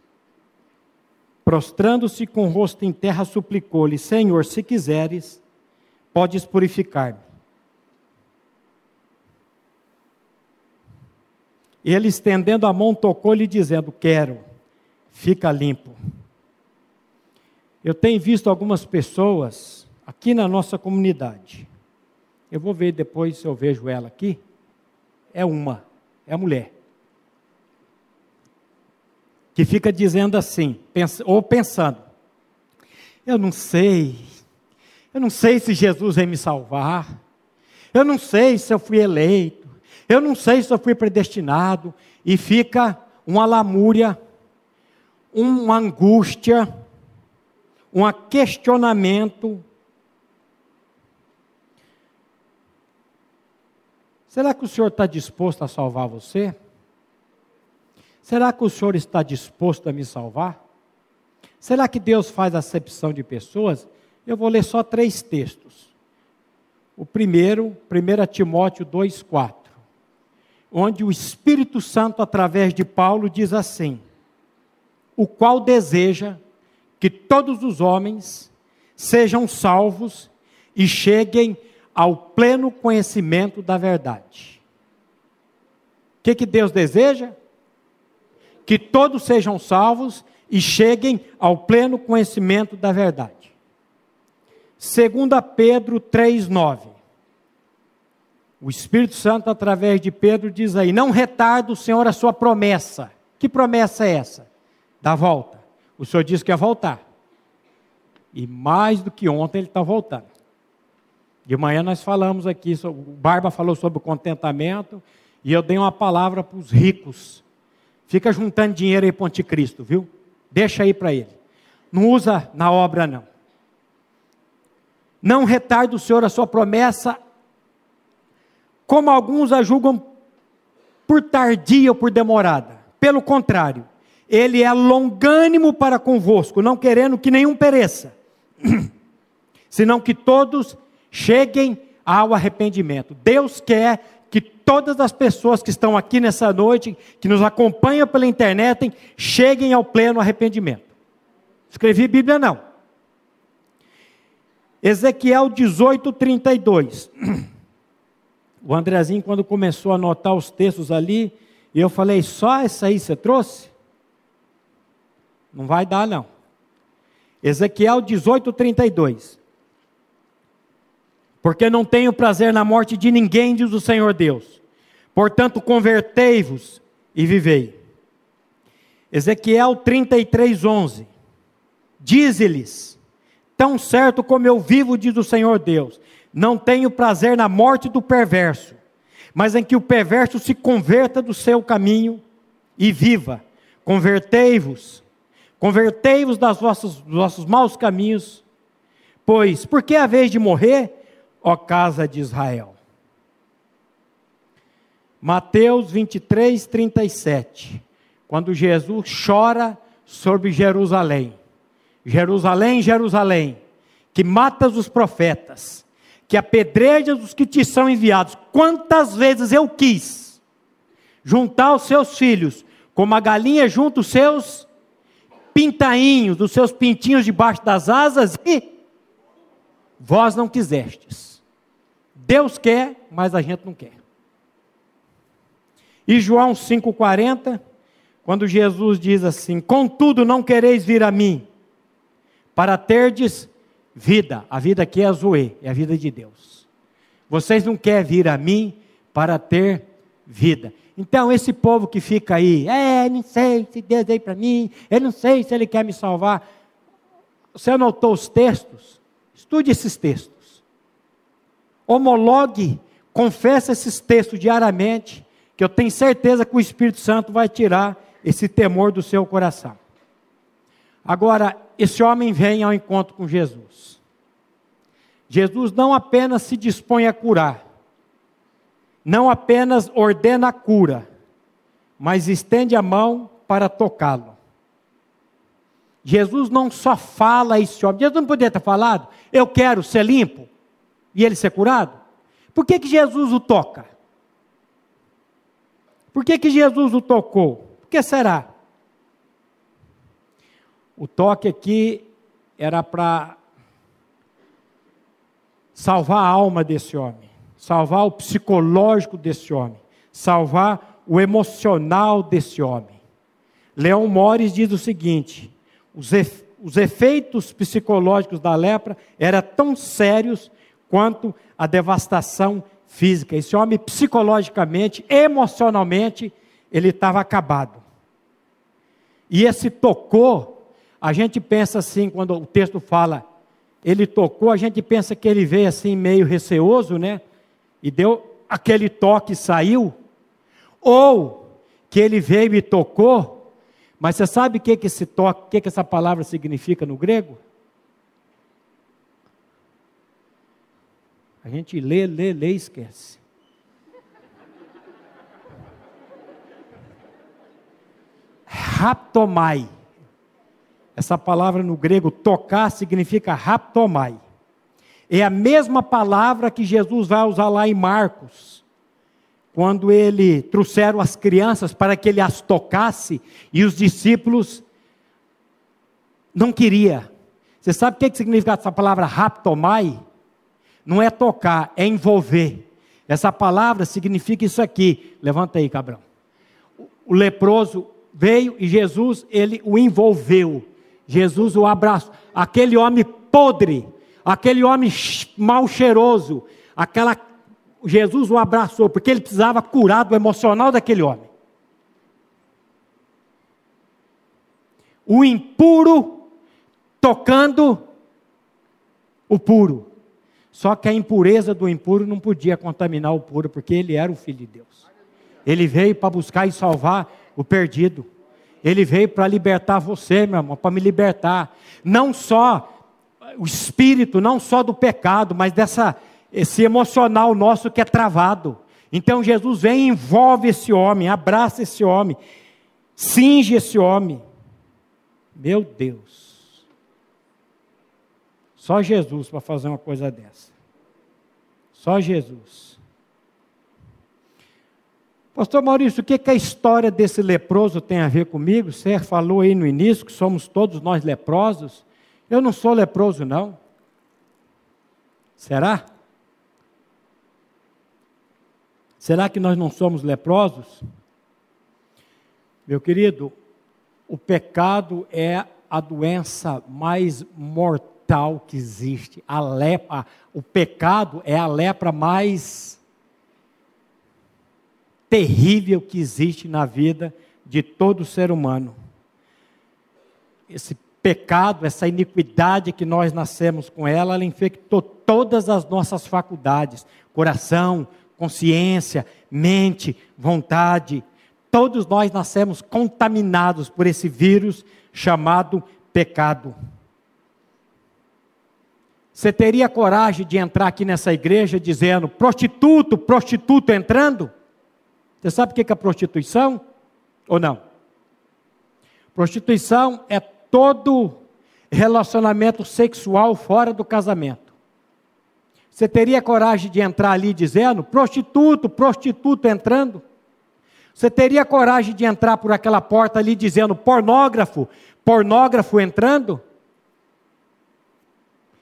prostrando-se 1.46 2.28
com 2.28 2.48
o 2.48 2.50
rosto 2.50 2.84
em 2.84 2.92
terra, 2.92 3.24
suplicou-lhe: 3.24 3.98
Senhor, 3.98 4.44
se 4.44 4.62
quiseres, 4.62 5.42
podes 6.14 6.44
purificar-me. 6.44 7.22
Ele, 11.86 12.10
estendendo 12.10 12.68
a 12.68 12.74
mão, 12.74 12.94
tocou-lhe, 12.94 13.48
dizendo: 13.48 13.94
Quero, 13.94 14.51
fica 15.12 15.52
limpo. 15.52 15.96
Eu 17.84 17.94
tenho 17.94 18.20
visto 18.20 18.50
algumas 18.50 18.86
pessoas 18.86 19.88
aqui 20.06 20.34
na 20.34 20.48
nossa 20.48 20.78
comunidade. 20.78 21.68
Eu 22.52 22.60
vou 22.60 22.74
ver 22.74 22.92
depois 22.92 23.38
se 23.38 23.46
eu 23.46 23.56
vejo 23.56 23.88
ela 23.88 24.08
aqui. 24.08 24.40
É 25.34 25.46
uma, 25.46 25.84
é 26.28 26.34
a 26.34 26.38
mulher 26.38 26.74
que 29.54 29.66
fica 29.66 29.92
dizendo 29.92 30.38
assim, 30.38 30.80
ou 31.26 31.42
pensando: 31.42 31.98
eu 33.26 33.38
não 33.38 33.52
sei, 33.52 34.16
eu 35.14 35.22
não 35.22 35.30
sei 35.30 35.60
se 35.60 35.74
Jesus 35.74 36.16
vai 36.16 36.26
me 36.26 36.38
salvar, 36.38 37.22
eu 37.94 38.04
não 38.04 38.18
sei 38.18 38.58
se 38.58 38.74
eu 38.74 38.80
fui 38.80 39.00
eleito, 39.00 39.68
eu 40.08 40.22
não 40.22 40.36
sei 40.36 40.62
se 40.62 40.74
eu 40.74 40.80
fui 40.80 40.96
predestinado, 40.96 41.94
e 42.26 42.38
fica 42.38 42.98
uma 43.26 43.46
lamúria, 43.46 44.20
uma 45.34 45.78
angústia, 45.78 46.74
um 47.94 48.12
questionamento. 48.12 49.64
Será 54.28 54.54
que 54.54 54.64
o 54.64 54.68
Senhor 54.68 54.88
está 54.88 55.06
disposto 55.06 55.64
a 55.64 55.68
salvar 55.68 56.08
você? 56.08 56.56
Será 58.22 58.54
que 58.54 58.64
o 58.64 58.70
Senhor 58.70 58.96
está 58.96 59.24
disposto 59.24 59.90
a 59.90 59.94
me 59.94 60.06
salvar? 60.06 60.64
Será 61.60 61.88
que 61.88 62.00
Deus 62.00 62.30
faz 62.30 62.56
acepção 62.56 63.12
de 63.12 63.24
pessoas? 63.24 63.88
Eu 64.26 64.38
vou 64.38 64.48
ler 64.48 64.64
só 64.64 64.84
três 64.84 65.22
textos. 65.22 65.90
O 66.96 67.06
primeiro, 67.06 67.76
1 67.90 68.26
Timóteo 68.32 68.86
2,4, 68.86 69.54
onde 70.72 71.04
o 71.04 71.12
Espírito 71.12 71.82
Santo, 71.82 72.22
através 72.22 72.74
de 72.74 72.86
Paulo, 72.86 73.30
diz 73.30 73.54
assim: 73.54 74.00
O 75.22 75.28
qual 75.28 75.60
deseja 75.60 76.38
que 77.00 77.10
todos 77.10 77.64
os 77.64 77.82
homens 77.82 78.52
sejam 78.96 79.48
salvos 79.48 80.32
e 80.76 80.88
cheguem 80.88 81.58
ao 81.94 82.16
pleno 82.16 82.72
conhecimento 82.72 83.62
da 83.62 83.78
verdade. 83.78 84.62
O 86.20 86.24
que, 86.24 86.34
que 86.34 86.46
Deus 86.46 86.72
deseja? 86.72 87.34
que 88.66 88.80
todos 88.80 89.24
sejam 89.24 89.60
salvos 89.60 90.24
e 90.50 90.62
cheguem 90.62 91.20
ao 91.38 91.58
pleno 91.58 92.00
conhecimento 92.00 92.78
da 92.78 92.92
verdade. 92.92 93.54
2 94.80 95.12
Pedro 95.56 96.00
3,9. 96.00 96.88
O 98.62 98.70
Espírito 98.70 99.16
Santo, 99.16 99.50
através 99.50 100.00
de 100.00 100.12
Pedro, 100.12 100.52
diz 100.52 100.78
aí: 100.78 100.94
Não 100.94 101.10
retarda 101.10 101.74
o 101.74 101.76
Senhor 101.76 102.08
a 102.08 102.14
sua 102.14 102.32
promessa. 102.32 103.12
Que 103.38 103.50
promessa 103.50 104.06
é 104.06 104.12
essa? 104.12 104.51
Da 105.02 105.16
volta. 105.16 105.60
O 105.98 106.06
Senhor 106.06 106.24
disse 106.24 106.44
que 106.44 106.52
ia 106.52 106.58
voltar. 106.58 107.02
E 108.34 108.46
mais 108.48 109.02
do 109.02 109.12
que 109.12 109.28
ontem, 109.28 109.60
ele 109.60 109.68
está 109.68 109.82
voltando. 109.82 110.26
De 111.46 111.58
manhã 111.58 111.84
nós 111.84 112.04
falamos 112.04 112.46
aqui, 112.46 112.80
o 112.84 112.94
Barba 112.94 113.50
falou 113.52 113.76
sobre 113.76 113.98
o 113.98 114.02
contentamento, 114.02 115.02
e 115.44 115.52
eu 115.52 115.62
dei 115.62 115.78
uma 115.78 115.92
palavra 115.92 116.44
para 116.44 116.58
os 116.58 116.72
ricos 116.72 117.44
Fica 118.12 118.34
juntando 118.34 118.74
dinheiro 118.74 119.06
aí 119.06 119.12
para 119.14 119.24
o 119.24 119.28
anticristo, 119.28 119.86
viu? 119.86 120.06
Deixa 120.52 120.84
aí 120.84 120.94
para 120.94 121.14
ele. 121.14 121.30
Não 121.90 122.10
usa 122.10 122.52
na 122.54 122.70
obra, 122.70 123.08
não. 123.08 123.24
Não 125.22 125.46
retarda 125.46 125.96
o 125.96 126.00
Senhor 126.00 126.22
a 126.26 126.28
sua 126.28 126.46
promessa, 126.46 127.18
como 128.86 129.10
alguns 129.10 129.54
a 129.54 129.64
julgam 129.64 130.06
por 131.08 131.22
tardia 131.22 131.90
ou 131.90 131.96
por 131.96 132.12
demorada. 132.12 132.82
Pelo 133.00 133.22
contrário, 133.22 133.88
ele 134.32 134.64
é 134.64 134.72
longânimo 134.72 135.74
para 135.74 136.00
convosco, 136.00 136.62
não 136.62 136.78
querendo 136.78 137.18
que 137.18 137.30
nenhum 137.30 137.54
pereça, 137.54 138.14
senão 139.70 140.00
que 140.00 140.14
todos 140.14 140.78
cheguem 141.12 141.78
ao 142.06 142.34
arrependimento. 142.34 143.14
Deus 143.22 143.60
quer 143.60 144.24
que 144.32 144.40
todas 144.40 145.02
as 145.02 145.12
pessoas 145.12 145.62
que 145.62 145.70
estão 145.70 145.98
aqui 145.98 146.22
nessa 146.22 146.54
noite, 146.54 146.98
que 147.20 147.28
nos 147.28 147.42
acompanham 147.42 148.08
pela 148.08 148.26
internet, 148.26 148.94
cheguem 149.18 149.74
ao 149.74 149.84
pleno 149.84 150.22
arrependimento. 150.22 150.84
Escrevi 151.70 152.08
Bíblia 152.08 152.40
não. 152.40 152.62
Ezequiel 154.82 155.50
18, 155.50 156.14
32. 156.14 157.12
O 158.64 158.76
Andrezinho, 158.76 159.24
quando 159.24 159.44
começou 159.44 159.92
a 159.92 159.96
anotar 159.96 160.36
os 160.36 160.52
textos 160.52 160.92
ali, 160.92 161.34
eu 161.74 161.90
falei, 161.90 162.22
só 162.22 162.60
essa 162.60 162.86
aí 162.86 163.00
você 163.00 163.16
trouxe? 163.16 163.71
Não 165.54 165.66
vai 165.66 165.86
dar, 165.86 166.08
não. 166.08 166.26
Ezequiel 167.44 168.02
18, 168.02 168.54
32. 168.54 169.40
Porque 171.42 171.70
não 171.70 171.84
tenho 171.84 172.14
prazer 172.14 172.54
na 172.54 172.64
morte 172.64 172.96
de 172.96 173.12
ninguém, 173.12 173.56
diz 173.56 173.74
o 173.74 173.82
Senhor 173.82 174.14
Deus. 174.14 174.62
Portanto, 175.14 175.60
convertei-vos 175.60 176.82
e 177.16 177.26
vivei. 177.26 177.80
Ezequiel 179.12 179.76
33, 179.76 180.64
11. 180.64 181.08
Diz-lhes: 182.00 182.98
Tão 183.58 183.78
certo 183.78 184.24
como 184.24 184.48
eu 184.48 184.60
vivo, 184.60 184.98
diz 184.98 185.16
o 185.18 185.24
Senhor 185.24 185.60
Deus, 185.60 186.00
não 186.34 186.58
tenho 186.58 186.90
prazer 186.90 187.36
na 187.36 187.50
morte 187.50 187.90
do 187.90 188.02
perverso, 188.02 188.74
mas 189.34 189.54
em 189.56 189.64
que 189.64 189.76
o 189.76 189.82
perverso 189.82 190.40
se 190.40 190.56
converta 190.56 191.22
do 191.22 191.34
seu 191.34 191.62
caminho 191.62 192.22
e 192.78 192.92
viva. 192.92 193.44
Convertei-vos, 193.84 195.04
convertei-vos 195.62 196.40
das 196.40 196.60
vossas, 196.60 196.96
dos 196.96 197.14
vossos 197.14 197.46
maus 197.46 197.78
caminhos, 197.78 198.44
pois, 199.24 199.64
por 199.64 199.84
que 199.84 199.96
a 199.96 200.08
vez 200.08 200.32
de 200.32 200.40
morrer, 200.40 200.92
ó 201.40 201.56
casa 201.56 202.08
de 202.08 202.20
Israel? 202.20 202.76
Mateus 205.22 205.92
23, 205.92 206.66
37. 206.66 207.80
Quando 208.28 208.56
Jesus 208.56 209.24
chora 209.24 209.78
sobre 210.04 210.52
Jerusalém. 210.52 211.36
Jerusalém, 212.04 212.82
Jerusalém, 212.82 213.60
que 214.12 214.24
matas 214.24 214.76
os 214.76 214.90
profetas, 214.90 215.86
que 216.28 216.36
apedrejas 216.36 217.24
os 217.24 217.36
que 217.36 217.46
te 217.46 217.64
são 217.64 217.88
enviados. 217.88 218.36
Quantas 218.52 219.16
vezes 219.16 219.52
eu 219.52 219.70
quis 219.70 220.42
juntar 221.24 221.76
os 221.76 221.84
seus 221.84 222.18
filhos, 222.18 222.66
como 222.96 223.14
a 223.14 223.20
galinha 223.20 223.70
junta 223.70 224.00
os 224.00 224.08
seus 224.08 224.68
pintainhos, 225.54 226.40
os 226.40 226.52
seus 226.52 226.72
pintinhos 226.72 227.26
debaixo 227.26 227.64
das 227.64 227.90
asas, 227.90 228.38
e 228.46 228.64
vós 230.00 230.36
não 230.36 230.48
quisestes. 230.48 231.42
Deus 232.16 232.58
quer, 232.58 233.08
mas 233.12 233.36
a 233.36 233.42
gente 233.42 233.66
não 233.66 233.74
quer. 233.74 233.94
E 236.08 236.20
João 236.20 236.54
5,40, 236.54 237.60
quando 238.24 238.48
Jesus 238.48 239.00
diz 239.00 239.24
assim: 239.24 239.60
Contudo, 239.60 240.26
não 240.26 240.42
quereis 240.42 240.84
vir 240.84 241.04
a 241.04 241.12
mim, 241.12 241.48
para 242.56 242.78
terdes 242.78 243.50
vida. 243.94 244.46
A 244.50 244.60
vida 244.60 244.84
aqui 244.84 245.02
é 245.02 245.06
a 245.06 245.12
Zoe, 245.12 245.56
é 245.62 245.70
a 245.70 245.74
vida 245.74 245.98
de 245.98 246.10
Deus. 246.12 246.68
Vocês 247.30 247.64
não 247.64 247.78
querem 247.78 248.04
vir 248.04 248.28
a 248.28 248.38
mim 248.38 248.74
para 249.14 249.40
ter 249.40 249.86
vida. 250.32 250.74
Então, 250.98 251.32
esse 251.32 251.52
povo 251.52 251.88
que 251.88 252.00
fica 252.00 252.36
aí, 252.36 252.68
é, 252.68 253.10
não 253.10 253.22
sei 253.22 253.68
se 253.70 253.82
Deus 253.82 254.06
veio 254.06 254.22
para 254.22 254.34
mim, 254.34 254.72
eu 254.90 255.02
não 255.02 255.12
sei 255.12 255.44
se 255.44 255.54
Ele 255.54 255.68
quer 255.68 255.84
me 255.84 255.92
salvar. 255.92 256.50
Você 257.54 257.72
anotou 257.72 258.14
os 258.14 258.30
textos? 258.30 259.02
Estude 259.36 259.72
esses 259.72 259.98
textos. 259.98 260.64
Homologue, 261.86 262.80
confessa 263.12 263.74
esses 263.74 264.00
textos 264.00 264.40
diariamente, 264.40 265.26
que 265.58 265.64
eu 265.64 265.70
tenho 265.70 265.92
certeza 265.92 266.46
que 266.46 266.56
o 266.56 266.60
Espírito 266.60 267.00
Santo 267.00 267.34
vai 267.34 267.50
tirar 267.50 268.02
esse 268.24 268.48
temor 268.48 268.92
do 268.92 269.02
seu 269.02 269.26
coração. 269.26 269.78
Agora, 271.04 271.58
esse 271.78 272.02
homem 272.02 272.32
vem 272.32 272.64
ao 272.64 272.74
encontro 272.74 273.16
com 273.16 273.28
Jesus. 273.28 274.00
Jesus 275.28 275.72
não 275.72 275.94
apenas 275.94 276.44
se 276.44 276.56
dispõe 276.56 277.08
a 277.08 277.14
curar, 277.14 277.66
não 279.04 279.30
apenas 279.30 279.92
ordena 279.96 280.50
a 280.50 280.54
cura, 280.54 281.08
mas 281.98 282.28
estende 282.28 282.76
a 282.76 282.82
mão 282.82 283.30
para 283.48 283.68
tocá-lo. 283.68 284.38
Jesus 286.04 286.50
não 286.50 286.72
só 286.72 286.98
fala 286.98 287.60
esse 287.60 287.86
homem, 287.86 288.00
Jesus 288.00 288.16
não 288.16 288.26
poderia 288.26 288.52
ter 288.52 288.62
falado, 288.62 289.08
eu 289.32 289.46
quero 289.46 289.84
ser 289.84 290.04
limpo, 290.04 290.48
e 291.14 291.24
ele 291.24 291.36
ser 291.36 291.52
curado. 291.52 292.00
Por 292.54 292.66
que, 292.66 292.80
que 292.80 292.88
Jesus 292.88 293.32
o 293.32 293.40
toca? 293.40 293.86
Por 296.14 296.26
que, 296.26 296.38
que 296.38 296.50
Jesus 296.50 296.94
o 296.94 297.02
tocou? 297.02 297.78
Por 297.80 297.88
que 297.88 298.02
será? 298.02 298.48
O 300.98 301.08
toque 301.08 301.48
aqui 301.48 302.08
era 302.58 302.84
para 302.84 303.38
salvar 305.74 306.20
a 306.20 306.28
alma 306.28 306.64
desse 306.64 306.96
homem, 306.96 307.31
salvar 307.62 308.08
o 308.08 308.12
psicológico 308.12 309.16
desse 309.16 309.54
homem, 309.54 309.78
salvar 310.12 311.04
o 311.06 311.22
emocional 311.22 312.24
desse 312.24 312.60
homem. 312.60 313.00
Leão 313.78 314.08
Mores 314.08 314.52
diz 314.52 314.72
o 314.72 314.80
seguinte: 314.80 315.56
os, 315.94 316.10
os 316.60 316.76
efeitos 316.76 317.54
psicológicos 317.54 318.40
da 318.40 318.56
lepra 318.56 318.98
eram 319.20 319.44
tão 319.44 319.76
sérios 319.76 320.50
quanto 320.90 321.36
a 321.56 321.68
devastação 321.68 322.64
física. 322.88 323.36
Esse 323.36 323.56
homem, 323.56 323.78
psicologicamente, 323.78 325.06
emocionalmente, 325.08 326.34
ele 326.72 326.90
estava 326.90 327.20
acabado. 327.20 327.80
E 329.30 329.46
esse 329.46 329.70
tocou, 329.70 330.74
a 331.00 331.14
gente 331.14 331.40
pensa 331.40 331.78
assim, 331.78 332.10
quando 332.10 332.34
o 332.34 332.44
texto 332.44 332.80
fala, 332.80 333.24
ele 333.86 334.08
tocou, 334.08 334.50
a 334.50 334.58
gente 334.58 334.82
pensa 334.82 335.16
que 335.16 335.28
ele 335.28 335.46
veio 335.46 335.68
assim 335.68 335.96
meio 335.96 336.26
receoso, 336.26 336.98
né? 336.98 337.22
E 337.82 337.90
deu 337.90 338.38
aquele 338.50 338.90
toque 338.90 339.34
e 339.34 339.36
saiu. 339.36 339.94
Ou 340.80 341.60
que 341.90 342.00
ele 342.00 342.20
veio 342.20 342.56
e 342.56 342.62
tocou, 342.62 343.54
mas 344.00 344.16
você 344.16 344.26
sabe 344.26 344.58
o 344.58 344.62
que, 344.62 344.78
que 344.78 344.88
esse 344.88 345.06
toque, 345.06 345.42
o 345.42 345.50
que, 345.50 345.62
que 345.62 345.68
essa 345.68 345.84
palavra 345.84 346.24
significa 346.24 346.86
no 346.86 346.98
grego? 346.98 347.38
A 351.44 351.50
gente 351.50 351.80
lê, 351.80 352.06
lê, 352.06 352.34
lê 352.34 352.52
e 352.52 352.56
esquece. 352.56 353.20
Raptomai. 358.46 359.68
Essa 360.96 361.18
palavra 361.18 361.64
no 361.64 361.76
grego 361.76 362.12
tocar 362.12 362.70
significa 362.70 363.34
raptomai. 363.34 364.20
É 365.14 365.22
a 365.24 365.30
mesma 365.30 365.84
palavra 365.84 366.50
que 366.50 366.64
Jesus 366.64 367.10
vai 367.10 367.22
usar 367.26 367.50
lá 367.50 367.68
em 367.68 367.74
Marcos, 367.74 368.64
quando 369.54 369.92
ele 369.92 370.42
trouxeram 370.42 371.02
as 371.02 371.18
crianças 371.18 371.74
para 371.74 371.98
que 371.98 372.08
ele 372.08 372.22
as 372.22 372.40
tocasse 372.40 373.22
e 373.52 373.66
os 373.66 373.76
discípulos 373.76 374.64
não 376.34 376.54
queria. 376.54 377.12
Você 377.60 377.74
sabe 377.74 377.98
o 377.98 378.00
que 378.00 378.16
significa 378.16 378.54
essa 378.54 378.72
palavra 378.72 379.06
raptomai? 379.06 380.00
Não 380.86 381.02
é 381.02 381.10
tocar, 381.10 381.74
é 381.76 381.86
envolver. 381.86 382.72
Essa 383.06 383.30
palavra 383.34 383.84
significa 383.84 384.46
isso 384.46 384.62
aqui. 384.62 385.18
Levanta 385.22 385.60
aí, 385.60 385.70
cabrão. 385.70 386.00
O 387.06 387.14
leproso 387.14 387.88
veio 388.14 388.56
e 388.58 388.66
Jesus, 388.66 389.26
ele 389.30 389.62
o 389.66 389.78
envolveu. 389.78 390.66
Jesus 391.06 391.58
o 391.58 391.66
abraçou. 391.66 392.14
Aquele 392.34 392.78
homem 392.78 393.04
podre, 393.04 393.86
aquele 394.24 394.64
homem 394.64 394.92
mal 395.38 395.68
cheiroso, 395.68 396.44
aquela 396.76 397.16
Jesus 397.84 398.30
o 398.30 398.38
abraçou, 398.38 398.90
porque 398.90 399.10
ele 399.10 399.22
precisava 399.22 399.62
curar 399.62 400.04
do 400.04 400.16
emocional 400.16 400.72
daquele 400.72 401.02
homem. 401.02 401.30
O 405.06 405.26
impuro 405.26 406.28
tocando 407.00 407.80
o 409.28 409.40
puro. 409.40 409.88
Só 410.52 410.76
que 410.76 410.88
a 410.88 410.94
impureza 410.94 411.54
do 411.54 411.68
impuro 411.68 412.06
não 412.06 412.20
podia 412.20 412.56
contaminar 412.56 413.14
o 413.14 413.20
puro, 413.20 413.50
porque 413.50 413.74
ele 413.74 413.96
era 413.96 414.12
o 414.12 414.16
filho 414.16 414.40
de 414.40 414.48
Deus. 414.48 414.88
Ele 415.46 415.66
veio 415.66 415.96
para 415.96 416.10
buscar 416.10 416.48
e 416.48 416.52
salvar 416.52 417.12
o 417.36 417.44
perdido. 417.44 418.06
Ele 418.64 418.86
veio 418.86 419.10
para 419.10 419.28
libertar 419.28 419.80
você, 419.80 420.28
meu 420.28 420.40
irmão, 420.40 420.56
para 420.56 420.70
me 420.70 420.80
libertar. 420.80 421.58
Não 421.84 422.14
só 422.14 422.81
o 423.38 423.46
espírito, 423.46 424.22
não 424.22 424.40
só 424.40 424.64
do 424.64 424.74
pecado, 424.74 425.36
mas 425.36 425.52
dessa 425.52 425.96
esse 426.32 426.64
emocional 426.64 427.36
nosso 427.36 427.70
que 427.70 427.82
é 427.82 427.86
travado. 427.86 428.58
Então 428.92 429.24
Jesus 429.24 429.62
vem 429.62 429.90
envolve 429.90 430.48
esse 430.48 430.72
homem, 430.72 431.10
abraça 431.10 431.64
esse 431.64 431.84
homem, 431.84 432.16
cinge 432.96 433.56
esse 433.56 433.78
homem. 433.78 434.22
Meu 435.36 435.64
Deus. 435.64 436.66
Só 438.56 438.82
Jesus 438.82 439.30
para 439.30 439.42
fazer 439.42 439.70
uma 439.70 439.78
coisa 439.78 440.12
dessa. 440.12 440.52
Só 441.74 442.00
Jesus. 442.00 442.80
Pastor 445.34 445.64
Maurício, 445.64 446.02
o 446.02 446.04
que, 446.04 446.18
que 446.18 446.30
a 446.30 446.36
história 446.36 446.92
desse 446.92 447.22
leproso 447.22 447.82
tem 447.82 448.02
a 448.02 448.08
ver 448.08 448.28
comigo? 448.28 448.72
Você 448.72 449.00
falou 449.00 449.42
aí 449.42 449.56
no 449.56 449.66
início 449.66 450.06
que 450.06 450.12
somos 450.12 450.48
todos 450.48 450.82
nós 450.82 451.04
leprosos. 451.04 451.84
Eu 452.32 452.40
não 452.40 452.54
sou 452.54 452.74
leproso, 452.74 453.26
não. 453.26 453.58
Será? 455.36 455.86
Será 458.98 459.28
que 459.28 459.38
nós 459.38 459.58
não 459.58 459.70
somos 459.70 460.02
leprosos? 460.02 460.82
Meu 462.66 462.80
querido, 462.80 463.34
o 464.08 464.18
pecado 464.18 465.06
é 465.12 465.46
a 465.70 465.82
doença 465.82 466.64
mais 466.70 467.22
mortal 467.36 468.40
que 468.48 468.56
existe. 468.56 469.22
A 469.28 469.42
lepra, 469.42 470.06
o 470.34 470.42
pecado 470.42 471.22
é 471.26 471.38
a 471.38 471.48
lepra 471.48 471.92
mais 471.92 472.80
terrível 475.10 475.82
que 475.82 476.00
existe 476.00 476.48
na 476.48 476.66
vida 476.66 477.14
de 477.46 477.62
todo 477.62 478.06
ser 478.06 478.32
humano. 478.32 478.74
Esse 480.50 480.78
pecado, 481.02 481.66
essa 481.66 481.88
iniquidade 481.88 482.72
que 482.72 482.86
nós 482.86 483.12
nascemos 483.12 483.70
com 483.70 483.88
ela, 483.88 484.14
ela 484.14 484.26
infectou 484.26 484.82
todas 484.82 485.50
as 485.50 485.68
nossas 485.68 486.06
faculdades: 486.06 486.86
coração, 487.14 487.88
consciência, 488.18 489.06
mente, 489.30 489.98
vontade. 490.18 491.04
Todos 491.50 491.86
nós 491.86 492.12
nascemos 492.12 492.62
contaminados 492.62 493.70
por 493.70 493.88
esse 493.88 494.08
vírus 494.08 494.64
chamado 494.94 495.64
pecado. 495.92 496.56
Você 499.12 499.34
teria 499.34 499.68
coragem 499.68 500.26
de 500.26 500.38
entrar 500.38 500.68
aqui 500.68 500.86
nessa 500.86 501.12
igreja 501.14 501.60
dizendo 501.60 502.08
prostituto, 502.08 502.98
prostituto 502.98 503.72
entrando? 503.72 504.32
Você 505.20 505.30
sabe 505.30 505.52
o 505.52 505.56
que 505.56 505.72
é 505.72 505.76
prostituição? 505.76 506.62
Ou 507.28 507.40
não? 507.40 507.62
Prostituição 509.14 510.06
é 510.10 510.20
todo 510.52 511.18
relacionamento 511.72 512.66
sexual 512.66 513.34
fora 513.34 513.74
do 513.74 513.86
casamento. 513.86 514.54
Você 515.72 515.88
teria 515.88 516.22
coragem 516.22 516.70
de 516.70 516.82
entrar 516.82 517.12
ali 517.12 517.34
dizendo 517.34 517.82
prostituto, 517.82 518.70
prostituto 518.70 519.48
entrando? 519.48 520.02
Você 520.94 521.10
teria 521.10 521.46
coragem 521.46 521.96
de 521.96 522.04
entrar 522.04 522.36
por 522.38 522.52
aquela 522.52 522.82
porta 522.82 523.18
ali 523.20 523.34
dizendo 523.34 523.74
pornógrafo, 523.74 524.68
pornógrafo 525.06 525.80
entrando? 525.80 526.42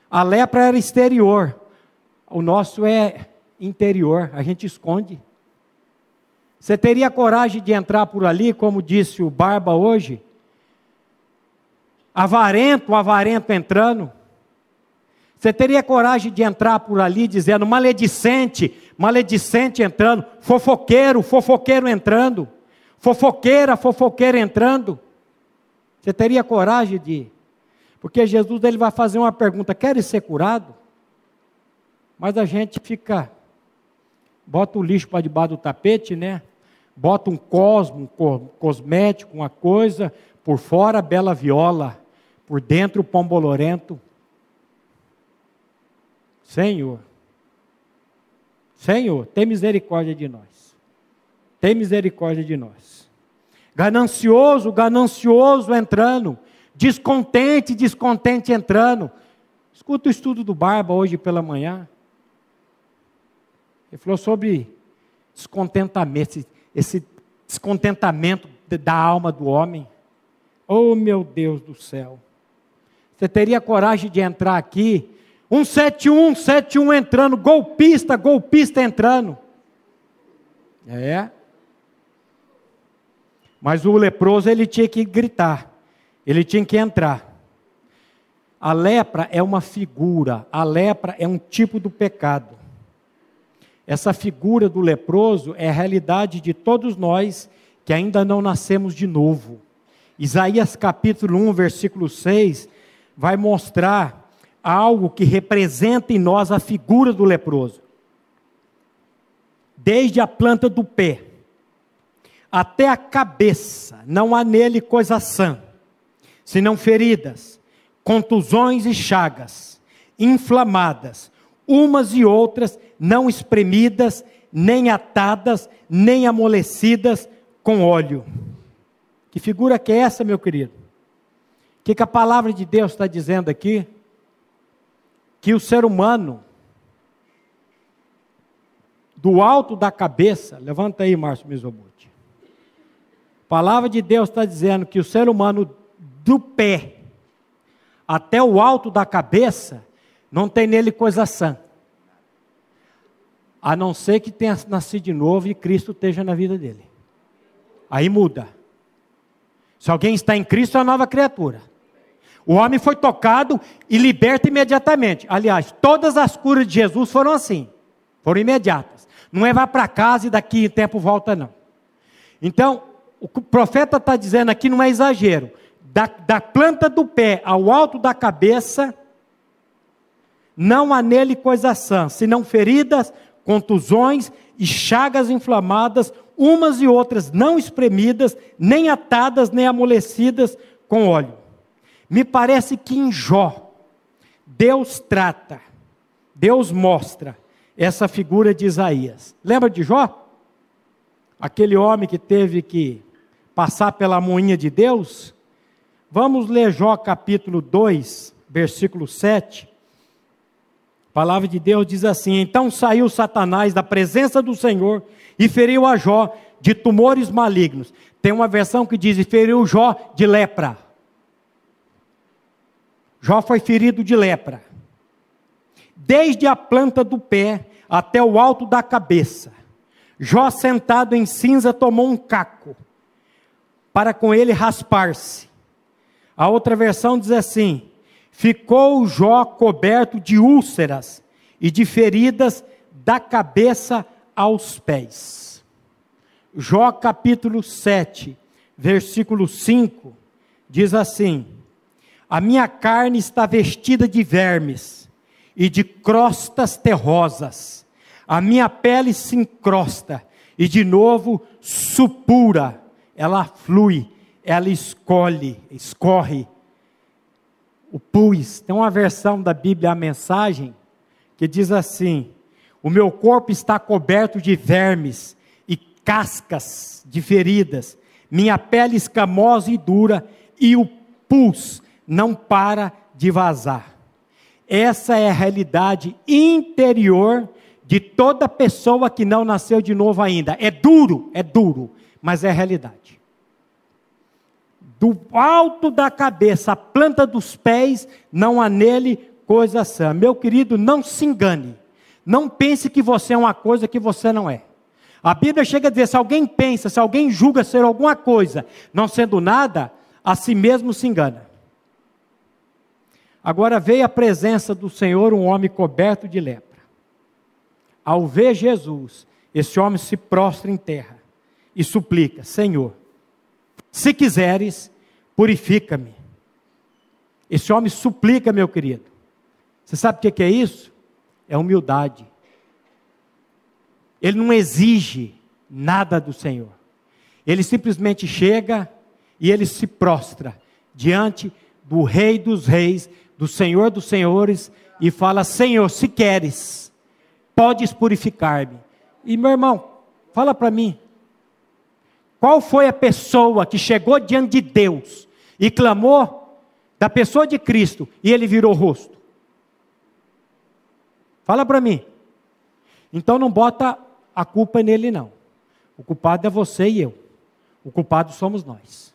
A 0.10 0.22
lepra 0.22 0.68
era 0.68 0.78
exterior, 0.78 1.60
o 2.30 2.42
nosso 2.42 2.86
é 2.86 3.28
interior, 3.60 4.30
a 4.34 4.44
gente 4.44 4.66
esconde. 4.66 5.20
Você 6.60 6.78
teria 6.78 7.10
coragem 7.10 7.62
de 7.62 7.72
entrar 7.72 8.06
por 8.06 8.26
ali, 8.26 8.54
como 8.54 8.82
disse 8.82 9.24
o 9.24 9.30
Barba 9.30 9.74
hoje? 9.74 10.22
Avarento, 12.20 12.94
avarento 12.94 13.54
entrando. 13.54 14.12
Você 15.38 15.54
teria 15.54 15.82
coragem 15.82 16.30
de 16.34 16.44
entrar 16.44 16.78
por 16.82 17.00
ali 17.00 17.30
dizendo 17.30 17.66
maledicente, 17.66 18.78
maledicente 18.98 19.82
entrando, 19.82 20.26
fofoqueiro, 20.42 21.22
fofoqueiro 21.22 21.88
entrando, 21.88 22.46
fofoqueira, 22.98 23.78
fofoqueira 23.78 24.38
entrando? 24.38 25.00
Você 26.02 26.12
teria 26.12 26.44
coragem 26.44 27.00
de? 27.00 27.28
Porque 28.02 28.28
Jesus 28.28 28.62
ele 28.66 28.78
vai 28.78 28.92
fazer 28.92 29.18
uma 29.18 29.32
pergunta: 29.32 29.74
queres 29.74 30.06
ser 30.06 30.20
curado? 30.20 30.76
Mas 32.18 32.38
a 32.38 32.44
gente 32.44 32.82
fica, 32.84 33.32
bota 34.46 34.78
o 34.78 34.84
lixo 34.84 35.08
para 35.08 35.22
debaixo 35.22 35.52
do 35.52 35.58
tapete, 35.58 36.18
né? 36.18 36.42
Bota 36.94 37.30
um 37.30 37.38
cosmo, 37.38 38.10
um 38.20 38.40
cosmético, 38.60 39.38
uma 39.38 39.48
coisa, 39.48 40.14
por 40.44 40.58
fora 40.58 41.02
bela 41.02 41.34
viola, 41.34 41.98
por 42.50 42.60
dentro 42.60 43.04
pombolorento. 43.04 44.02
Senhor, 46.44 47.00
Senhor, 48.76 49.28
tem 49.28 49.46
misericórdia 49.46 50.16
de 50.16 50.28
nós. 50.28 50.76
Tem 51.62 51.76
misericórdia 51.76 52.44
de 52.44 52.58
nós. 52.58 53.08
Ganancioso, 53.76 54.72
ganancioso 54.72 55.76
entrando. 55.76 56.40
Descontente, 56.74 57.76
descontente 57.76 58.52
entrando. 58.52 59.12
Escuta 59.72 60.10
o 60.10 60.12
estudo 60.12 60.44
do 60.44 60.56
Barba 60.56 60.94
hoje 60.94 61.18
pela 61.18 61.44
manhã. 61.44 61.88
Ele 63.92 64.00
falou 64.00 64.18
sobre 64.18 64.76
descontentamento, 65.36 66.44
esse 66.74 67.06
descontentamento 67.46 68.50
da 68.68 68.96
alma 68.96 69.32
do 69.32 69.46
homem. 69.46 69.88
Oh, 70.68 70.96
meu 70.96 71.24
Deus 71.24 71.62
do 71.62 71.76
céu. 71.76 72.20
Você 73.20 73.28
teria 73.28 73.60
coragem 73.60 74.10
de 74.10 74.22
entrar 74.22 74.56
aqui 74.56 75.10
171, 75.52 76.36
71 76.36 76.94
entrando, 76.94 77.36
golpista, 77.36 78.16
golpista 78.16 78.82
entrando. 78.82 79.38
É. 80.88 81.30
Mas 83.62 83.86
o 83.86 83.92
leproso 83.98 84.50
ele 84.50 84.66
tinha 84.66 84.88
que 84.88 85.04
gritar, 85.04 85.70
ele 86.26 86.46
tinha 86.46 86.64
que 86.64 86.78
entrar. 86.78 87.30
A 88.62 88.72
lepra 88.72 89.28
é 89.34 89.44
uma 89.44 89.60
figura, 89.60 90.48
a 90.50 90.64
lepra 90.64 91.14
é 91.20 91.28
um 91.28 91.38
tipo 91.38 91.78
do 91.78 91.90
pecado. 91.90 92.58
Essa 93.86 94.14
figura 94.14 94.70
do 94.70 94.80
leproso 94.80 95.54
é 95.58 95.68
a 95.68 95.74
realidade 95.74 96.40
de 96.40 96.54
todos 96.54 96.96
nós 96.96 97.50
que 97.84 97.92
ainda 97.92 98.24
não 98.24 98.42
nascemos 98.42 98.96
de 98.96 99.06
novo. 99.06 99.60
Isaías 100.18 100.76
capítulo 100.76 101.38
1, 101.50 101.54
versículo 101.54 102.08
6, 102.08 102.70
vai 103.20 103.36
mostrar 103.36 104.32
algo 104.64 105.10
que 105.10 105.26
representa 105.26 106.14
em 106.14 106.18
nós 106.18 106.54
a 106.54 106.60
figura 106.60 107.12
do 107.12 107.26
leproso. 107.26 107.82
Desde 109.76 110.22
a 110.22 110.26
planta 110.26 110.70
do 110.70 110.86
pé 110.86 111.24
até 112.50 112.88
a 112.88 112.96
cabeça, 112.96 114.00
não 114.08 114.34
há 114.34 114.46
nele 114.46 114.80
coisa 114.80 115.20
sã, 115.20 115.62
senão 116.46 116.78
feridas, 116.78 117.60
contusões 118.06 118.86
e 118.86 118.94
chagas, 118.94 119.82
inflamadas, 120.18 121.30
umas 121.68 122.14
e 122.14 122.24
outras 122.24 122.80
não 122.98 123.28
espremidas, 123.28 124.24
nem 124.52 124.90
atadas, 124.90 125.70
nem 125.90 126.26
amolecidas 126.26 127.28
com 127.62 127.84
óleo. 127.84 128.26
Que 129.30 129.42
figura 129.42 129.78
que 129.78 129.92
é 129.92 129.98
essa, 129.98 130.24
meu 130.24 130.40
querido? 130.40 130.79
O 131.80 131.84
que, 131.84 131.96
que 131.96 132.04
a 132.04 132.08
palavra 132.08 132.54
de 132.54 132.66
Deus 132.66 132.92
está 132.92 133.08
dizendo 133.08 133.50
aqui? 133.50 133.88
que 135.42 135.54
o 135.54 135.60
ser 135.60 135.86
humano, 135.86 136.44
do 139.16 139.42
alto 139.42 139.76
da 139.76 139.92
cabeça, 139.92 140.60
levanta 140.60 141.04
aí, 141.04 141.16
Márcio 141.16 141.48
Mizobuti. 141.48 142.10
A 143.46 143.50
palavra 143.50 143.90
de 143.90 144.02
Deus 144.02 144.30
está 144.30 144.46
dizendo 144.46 144.86
que 144.86 145.00
o 145.00 145.04
ser 145.04 145.28
humano, 145.28 145.76
do 146.24 146.40
pé 146.40 146.98
até 148.08 148.42
o 148.42 148.60
alto 148.60 148.92
da 148.92 149.06
cabeça, 149.06 149.86
não 150.32 150.48
tem 150.48 150.68
nele 150.68 150.92
coisa 150.92 151.26
sã. 151.26 151.58
A 153.62 153.76
não 153.76 153.94
ser 153.94 154.20
que 154.20 154.32
tenha 154.32 154.58
nascido 154.68 155.04
de 155.04 155.14
novo 155.14 155.48
e 155.48 155.56
Cristo 155.56 155.92
esteja 155.92 156.24
na 156.24 156.34
vida 156.34 156.58
dele. 156.58 156.86
Aí 157.90 158.08
muda. 158.08 158.48
Se 159.80 159.90
alguém 159.90 160.14
está 160.14 160.36
em 160.36 160.44
Cristo, 160.44 160.78
é 160.78 160.80
uma 160.80 160.92
nova 160.92 161.08
criatura. 161.08 161.62
O 162.46 162.56
homem 162.56 162.78
foi 162.78 162.96
tocado 162.96 163.60
e 163.90 163.98
liberto 163.98 164.48
imediatamente. 164.48 165.26
Aliás, 165.30 165.74
todas 165.82 166.18
as 166.18 166.36
curas 166.36 166.68
de 166.68 166.74
Jesus 166.74 167.12
foram 167.12 167.32
assim, 167.32 167.70
foram 168.22 168.42
imediatas. 168.42 169.08
Não 169.32 169.46
é 169.46 169.54
vá 169.54 169.66
para 169.66 169.88
casa 169.88 170.28
e 170.28 170.30
daqui 170.30 170.66
a 170.66 170.70
tempo 170.70 171.00
volta, 171.00 171.36
não. 171.36 171.50
Então, 172.42 172.84
o 173.20 173.28
que 173.28 173.40
o 173.40 173.42
profeta 173.42 173.98
está 173.98 174.16
dizendo 174.16 174.50
aqui 174.50 174.68
não 174.68 174.82
é 174.82 174.90
exagero. 174.90 175.52
Da, 175.82 176.08
da 176.08 176.42
planta 176.42 176.90
do 176.90 177.06
pé 177.06 177.42
ao 177.46 177.72
alto 177.72 177.98
da 177.98 178.14
cabeça, 178.14 178.94
não 180.56 180.94
há 180.94 181.02
nele 181.02 181.36
coisa 181.36 181.74
sã, 181.74 182.10
senão 182.10 182.44
feridas, 182.44 183.14
contusões 183.46 184.32
e 184.58 184.66
chagas 184.66 185.30
inflamadas, 185.30 186.14
umas 186.40 186.82
e 186.82 186.88
outras 186.88 187.34
não 187.34 187.60
espremidas, 187.60 188.38
nem 188.58 188.88
atadas, 188.88 189.52
nem 189.52 189.68
amolecidas 189.68 190.58
com 190.88 191.10
óleo. 191.10 191.34
Me 192.10 192.24
parece 192.24 192.78
que 192.78 192.98
em 192.98 193.12
Jó, 193.12 193.74
Deus 194.48 195.00
trata, 195.00 195.60
Deus 196.34 196.72
mostra 196.72 197.38
essa 197.76 198.08
figura 198.08 198.54
de 198.56 198.66
Isaías. 198.66 199.36
Lembra 199.44 199.70
de 199.70 199.84
Jó? 199.84 200.28
Aquele 201.38 201.76
homem 201.76 202.08
que 202.08 202.18
teve 202.18 202.62
que 202.62 203.04
passar 203.54 203.92
pela 203.92 204.22
moinha 204.22 204.58
de 204.58 204.70
Deus? 204.70 205.36
Vamos 206.10 206.50
ler 206.50 206.72
Jó 206.72 206.96
capítulo 206.96 207.62
2, 207.62 208.34
versículo 208.50 209.06
7. 209.08 209.70
A 211.10 211.14
palavra 211.14 211.48
de 211.48 211.60
Deus 211.60 211.86
diz 211.86 212.06
assim: 212.06 212.40
Então 212.40 212.70
saiu 212.70 213.10
Satanás 213.10 213.74
da 213.74 213.82
presença 213.82 214.42
do 214.42 214.56
Senhor 214.56 215.04
e 215.38 215.50
feriu 215.50 215.86
a 215.86 215.98
Jó 215.98 216.36
de 216.62 216.74
tumores 216.74 217.30
malignos. 217.32 217.94
Tem 218.22 218.32
uma 218.32 218.48
versão 218.48 218.86
que 218.86 218.98
diz: 218.98 219.18
feriu 219.28 219.66
Jó 219.66 219.96
de 220.16 220.28
lepra. 220.28 220.78
Jó 223.22 223.42
foi 223.42 223.60
ferido 223.60 224.04
de 224.04 224.16
lepra, 224.16 224.64
desde 225.96 226.48
a 226.48 226.56
planta 226.56 227.04
do 227.04 227.20
pé 227.20 227.66
até 227.90 228.24
o 228.24 228.40
alto 228.40 228.66
da 228.66 228.82
cabeça. 228.82 229.52
Jó, 230.18 230.50
sentado 230.50 231.16
em 231.16 231.26
cinza, 231.26 231.74
tomou 231.74 232.08
um 232.08 232.16
caco, 232.16 232.76
para 233.92 234.14
com 234.14 234.34
ele 234.34 234.54
raspar-se. 234.54 235.50
A 236.38 236.48
outra 236.48 236.76
versão 236.76 237.18
diz 237.18 237.32
assim: 237.32 237.89
ficou 238.40 239.06
Jó 239.06 239.44
coberto 239.44 240.18
de 240.18 240.40
úlceras 240.40 241.22
e 241.60 241.70
de 241.70 241.84
feridas 241.84 242.64
da 242.90 243.20
cabeça 243.20 244.06
aos 244.34 244.80
pés. 244.80 245.62
Jó 246.56 246.90
capítulo 246.90 247.62
7, 247.62 248.38
versículo 248.78 249.46
5, 249.46 250.16
diz 250.70 250.94
assim: 250.94 251.48
A 252.30 252.40
minha 252.40 252.66
carne 252.66 253.20
está 253.20 253.46
vestida 253.46 254.08
de 254.08 254.24
vermes 254.24 255.10
e 255.54 255.70
de 255.70 255.84
crostas 255.84 256.78
terrosas, 256.78 257.86
a 258.26 258.40
minha 258.40 258.70
pele 258.70 259.14
se 259.14 259.36
encrosta 259.36 260.24
e 260.58 260.70
de 260.70 260.86
novo 260.86 261.42
supura, 261.60 262.82
ela 263.18 263.44
flui, 263.44 264.10
ela 264.46 264.70
escolhe, 264.70 265.60
escorre. 265.70 266.48
O 267.92 268.00
pus, 268.00 268.62
tem 268.62 268.76
uma 268.76 268.90
versão 268.90 269.42
da 269.42 269.54
Bíblia, 269.54 269.92
a 269.92 269.96
mensagem, 269.96 270.76
que 271.36 271.48
diz 271.48 271.72
assim: 271.72 272.32
O 272.84 272.90
meu 272.90 273.12
corpo 273.12 273.52
está 273.52 273.80
coberto 273.80 274.40
de 274.40 274.56
vermes 274.56 275.36
e 275.68 275.76
cascas 275.76 277.04
de 277.08 277.22
feridas, 277.22 277.98
minha 278.30 278.58
pele 278.58 278.96
escamosa 278.96 279.72
e 279.72 279.78
dura, 279.78 280.28
e 280.60 280.76
o 280.76 280.86
pus 281.28 281.82
não 282.06 282.36
para 282.36 282.94
de 283.16 283.32
vazar. 283.32 283.96
Essa 284.68 285.18
é 285.18 285.30
a 285.30 285.34
realidade 285.34 286.16
interior 286.28 287.50
de 287.86 288.00
toda 288.00 288.48
pessoa 288.48 289.10
que 289.10 289.26
não 289.26 289.44
nasceu 289.44 289.82
de 289.82 289.96
novo 289.96 290.22
ainda. 290.22 290.56
É 290.60 290.70
duro, 290.70 291.32
é 291.34 291.42
duro, 291.42 291.90
mas 292.22 292.44
é 292.44 292.50
a 292.52 292.54
realidade. 292.54 293.19
Do 295.00 295.18
alto 295.32 295.90
da 295.90 296.12
cabeça, 296.12 296.74
a 296.74 296.76
planta 296.76 297.26
dos 297.26 297.56
pés, 297.56 298.08
não 298.32 298.62
há 298.62 298.68
nele 298.68 299.32
coisa 299.48 299.86
sã. 299.86 300.14
Meu 300.14 300.36
querido, 300.36 300.78
não 300.78 301.02
se 301.02 301.26
engane. 301.26 301.78
Não 302.26 302.50
pense 302.50 302.90
que 302.90 303.02
você 303.02 303.34
é 303.34 303.38
uma 303.38 303.54
coisa 303.54 303.88
que 303.88 304.00
você 304.00 304.34
não 304.34 304.50
é. 304.50 304.64
A 305.24 305.34
Bíblia 305.34 305.64
chega 305.64 305.88
a 305.88 305.92
dizer: 305.92 306.08
se 306.08 306.18
alguém 306.18 306.46
pensa, 306.46 306.90
se 306.90 307.00
alguém 307.00 307.32
julga 307.32 307.64
ser 307.64 307.84
alguma 307.84 308.16
coisa, 308.16 308.66
não 308.94 309.08
sendo 309.08 309.40
nada, 309.40 309.92
a 310.24 310.36
si 310.36 310.54
mesmo 310.54 310.94
se 310.94 311.08
engana. 311.08 311.50
Agora 313.44 313.80
veio 313.80 314.06
a 314.06 314.10
presença 314.10 314.76
do 314.76 314.90
Senhor 314.90 315.34
um 315.34 315.46
homem 315.46 315.70
coberto 315.70 316.28
de 316.28 316.40
lepra. 316.40 316.80
Ao 318.04 318.28
ver 318.28 318.54
Jesus, 318.54 319.26
esse 319.56 319.80
homem 319.80 319.98
se 319.98 320.18
prostra 320.18 320.70
em 320.70 320.78
terra 320.78 321.18
e 321.76 321.84
suplica: 321.84 322.44
Senhor, 322.44 322.94
se 323.92 324.14
quiseres, 324.14 324.92
purifica-me. 325.36 326.14
Esse 327.50 327.74
homem 327.74 327.90
suplica, 327.90 328.54
meu 328.54 328.68
querido. 328.68 329.04
Você 329.84 329.96
sabe 329.96 330.20
o 330.28 330.32
que 330.32 330.44
é 330.44 330.50
isso? 330.50 330.92
É 331.48 331.58
humildade. 331.58 332.26
Ele 334.22 334.38
não 334.38 334.54
exige 334.54 335.34
nada 335.70 336.20
do 336.20 336.32
Senhor. 336.32 336.70
Ele 337.46 337.64
simplesmente 337.64 338.28
chega 338.28 338.88
e 339.40 339.52
ele 339.52 339.66
se 339.66 339.88
prostra 339.88 340.60
diante 340.94 341.52
do 341.84 342.04
Rei 342.04 342.38
dos 342.38 342.68
Reis, 342.68 343.10
do 343.38 343.48
Senhor 343.48 343.90
dos 343.90 344.06
Senhores, 344.06 344.72
e 345.02 345.10
fala: 345.10 345.44
Senhor, 345.44 345.90
se 345.90 346.08
queres, 346.08 346.92
podes 347.56 347.92
purificar-me. 347.92 348.78
E 349.26 349.36
meu 349.38 349.52
irmão, 349.52 349.90
fala 350.34 350.54
para 350.54 350.70
mim, 350.70 351.00
qual 352.40 352.62
foi 352.62 352.88
a 352.88 352.94
pessoa 352.94 353.66
que 353.66 353.78
chegou 353.78 354.20
diante 354.20 354.62
de 354.62 354.62
Deus 354.62 355.28
e 355.60 355.70
clamou 355.70 356.58
da 356.98 357.10
pessoa 357.10 357.46
de 357.46 357.60
Cristo 357.60 358.08
e 358.24 358.32
ele 358.32 358.48
virou 358.48 358.74
rosto? 358.74 359.18
Fala 361.44 361.66
para 361.66 361.82
mim. 361.82 362.02
Então 363.12 363.38
não 363.38 363.52
bota 363.52 363.98
a 364.36 364.46
culpa 364.46 364.82
nele 364.82 365.12
não. 365.12 365.32
O 365.98 366.04
culpado 366.04 366.48
é 366.48 366.50
você 366.50 366.88
e 366.88 367.02
eu. 367.02 367.14
O 367.84 367.92
culpado 367.92 368.32
somos 368.32 368.64
nós. 368.64 369.14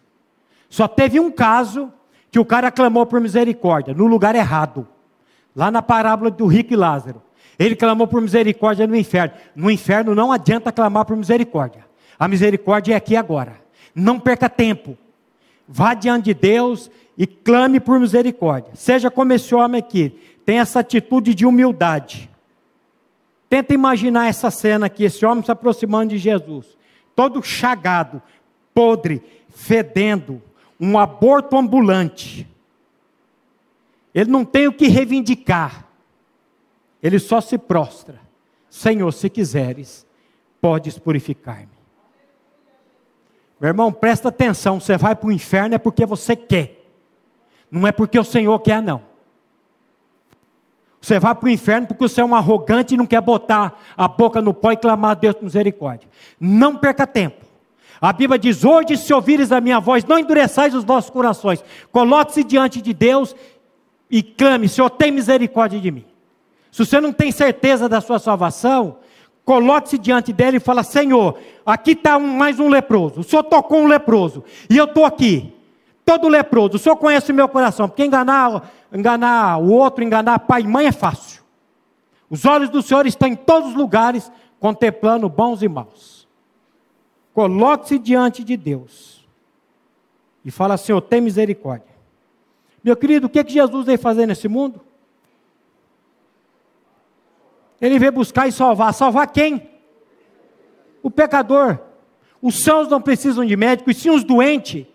Só 0.69 0.87
teve 0.87 1.19
um 1.19 1.31
caso 1.31 1.93
que 2.31 2.39
o 2.39 2.45
cara 2.45 2.71
clamou 2.71 3.07
por 3.07 3.21
misericórdia, 3.21 3.95
no 3.95 4.07
lugar 4.07 4.35
errado. 4.35 4.87
Lá 5.55 5.71
na 5.71 5.81
parábola 5.81 6.31
do 6.31 6.47
rico 6.47 6.73
e 6.73 6.77
Lázaro. 6.77 7.23
Ele 7.59 7.77
clamou 7.77 8.07
por 8.07 8.21
misericórdia 8.21 8.87
no 8.87 8.97
inferno. 8.97 9.35
No 9.55 9.71
inferno 9.71 10.15
não 10.15 10.33
adianta 10.33 10.73
clamar 10.73 11.05
por 11.05 11.17
misericórdia. 11.17 11.87
A 12.19 12.29
misericórdia 12.29 12.95
é 12.95 12.97
aqui 12.97 13.17
agora. 13.17 13.61
Não 13.95 14.19
perca 14.19 14.49
tempo. 14.49 14.97
Vá 15.67 15.95
diante 15.95 16.27
de 16.27 16.35
Deus 16.35 16.91
e 17.17 17.27
clame 17.27 17.81
por 17.81 17.99
misericórdia. 17.99 18.73
Seja 18.75 19.11
como 19.11 19.33
esse 19.33 19.55
homem 19.55 19.79
aqui 19.79 20.19
tem 20.45 20.59
essa 20.59 20.81
atitude 20.81 21.35
de 21.35 21.47
humildade. 21.47 22.31
Tenta 23.49 23.73
imaginar 23.73 24.27
essa 24.27 24.51
cena 24.51 24.87
aqui, 24.87 25.05
esse 25.05 25.25
homem 25.25 25.45
se 25.45 25.51
aproximando 25.51 26.11
de 26.11 26.19
Jesus, 26.19 26.77
todo 27.15 27.43
chagado, 27.43 28.21
podre, 28.75 29.23
fedendo, 29.49 30.43
um 30.79 30.99
aborto 30.99 31.57
ambulante. 31.57 32.49
Ele 34.15 34.31
não 34.31 34.45
tem 34.45 34.67
o 34.67 34.73
que 34.73 34.89
reivindicar. 34.89 35.87
Ele 37.03 37.19
só 37.19 37.41
se 37.41 37.59
prostra. 37.59 38.21
Senhor, 38.69 39.13
se 39.13 39.31
quiseres, 39.31 40.07
podes 40.61 40.99
purificar-me. 40.99 41.74
Meu 43.61 43.69
irmão, 43.69 43.93
presta 43.93 44.29
atenção, 44.29 44.81
você 44.81 44.97
vai 44.97 45.15
para 45.15 45.29
o 45.29 45.33
inferno 45.33 45.75
é 45.75 45.79
porque 45.79 46.05
você 46.05 46.35
quer. 46.35 46.85
Não 47.71 47.87
é 47.87 47.93
porque 47.93 48.19
o 48.19 48.25
Senhor 48.25 48.59
quer, 48.61 48.83
não. 48.83 49.03
Você 51.01 51.19
vai 51.19 51.35
para 51.35 51.47
o 51.47 51.51
inferno 51.51 51.87
porque 51.87 52.09
você 52.09 52.21
é 52.21 52.25
um 52.25 52.35
arrogante 52.35 52.95
e 52.95 52.97
não 52.97 53.05
quer 53.05 53.21
botar 53.21 53.79
a 53.97 54.09
boca 54.09 54.41
no 54.41 54.55
pó 54.55 54.73
e 54.73 54.77
clamar 54.77 55.11
a 55.11 55.15
Deus 55.15 55.35
por 55.35 55.45
misericórdia. 55.45 56.09
Não 56.41 56.77
perca 56.77 57.07
tempo. 57.07 57.45
A 58.01 58.13
Bíblia 58.13 58.39
diz: 58.39 58.65
Hoje, 58.65 58.97
se 58.97 59.13
ouvires 59.13 59.53
a 59.53 59.61
minha 59.61 59.81
voz, 59.81 60.05
não 60.05 60.19
endureçais 60.19 60.75
os 60.75 60.83
vossos 60.83 61.11
corações. 61.11 61.63
Coloque-se 61.93 62.43
diante 62.43 62.81
de 62.81 62.95
Deus 62.95 63.37
e 64.11 64.23
clame: 64.23 64.69
Senhor, 64.69 64.89
tem 64.89 65.11
misericórdia 65.11 65.79
de 65.79 65.91
mim. 65.91 66.05
Se 66.73 66.85
você 66.85 67.01
não 67.01 67.13
tem 67.13 67.31
certeza 67.31 67.89
da 67.89 68.01
sua 68.01 68.19
salvação, 68.19 68.97
coloque-se 69.45 69.99
diante 69.99 70.33
dele 70.33 70.57
e 70.57 70.61
fala: 70.61 70.83
Senhor, 70.83 71.39
aqui 71.65 71.93
está 71.93 72.17
um, 72.17 72.27
mais 72.27 72.59
um 72.59 72.69
leproso. 72.69 73.21
O 73.21 73.25
Senhor 73.25 73.43
tocou 73.43 73.81
um 73.81 73.87
leproso 73.87 74.45
e 74.69 74.77
eu 74.77 74.85
estou 74.85 75.05
aqui 75.05 75.55
todo 76.05 76.29
leproso. 76.29 76.77
O 76.77 76.79
senhor 76.79 76.97
conhece 76.97 77.33
o 77.33 77.35
meu 77.35 77.49
coração, 77.49 77.89
porque 77.89 78.05
enganar, 78.05 78.71
enganar 78.93 79.59
o 79.59 79.71
outro, 79.71 80.05
enganar 80.05 80.41
pai 80.41 80.63
e 80.63 80.67
mãe 80.67 80.87
é 80.87 80.93
fácil. 80.93 81.43
Os 82.29 82.45
olhos 82.45 82.69
do 82.69 82.83
Senhor 82.83 83.07
estão 83.07 83.29
em 83.29 83.37
todos 83.37 83.71
os 83.71 83.75
lugares, 83.75 84.31
contemplando 84.59 85.29
bons 85.29 85.63
e 85.63 85.69
maus. 85.69 86.27
Coloque-se 87.33 87.99
diante 87.99 88.45
de 88.45 88.57
Deus 88.57 89.25
e 90.45 90.51
fala: 90.51 90.77
Senhor, 90.77 91.01
tem 91.01 91.21
misericórdia. 91.21 91.95
Meu 92.83 92.97
querido, 92.97 93.27
o 93.27 93.31
que, 93.31 93.39
é 93.39 93.45
que 93.45 93.53
Jesus 93.53 93.87
veio 93.87 93.99
fazer 93.99 94.27
nesse 94.27 94.47
mundo? 94.47 94.81
Ele 97.81 97.99
veio 97.99 98.13
buscar 98.13 98.47
e 98.47 98.53
salvar. 98.53 98.93
Salvar 98.95 99.27
quem? 99.31 99.71
O 101.03 101.11
pecador. 101.11 101.79
Os 102.41 102.63
sãos 102.63 102.89
não 102.89 103.01
precisam 103.01 103.45
de 103.45 103.57
médico, 103.57 103.91
e 103.91 103.95
sim 103.95 104.11
os 104.11 104.23
doentes. 104.23 104.87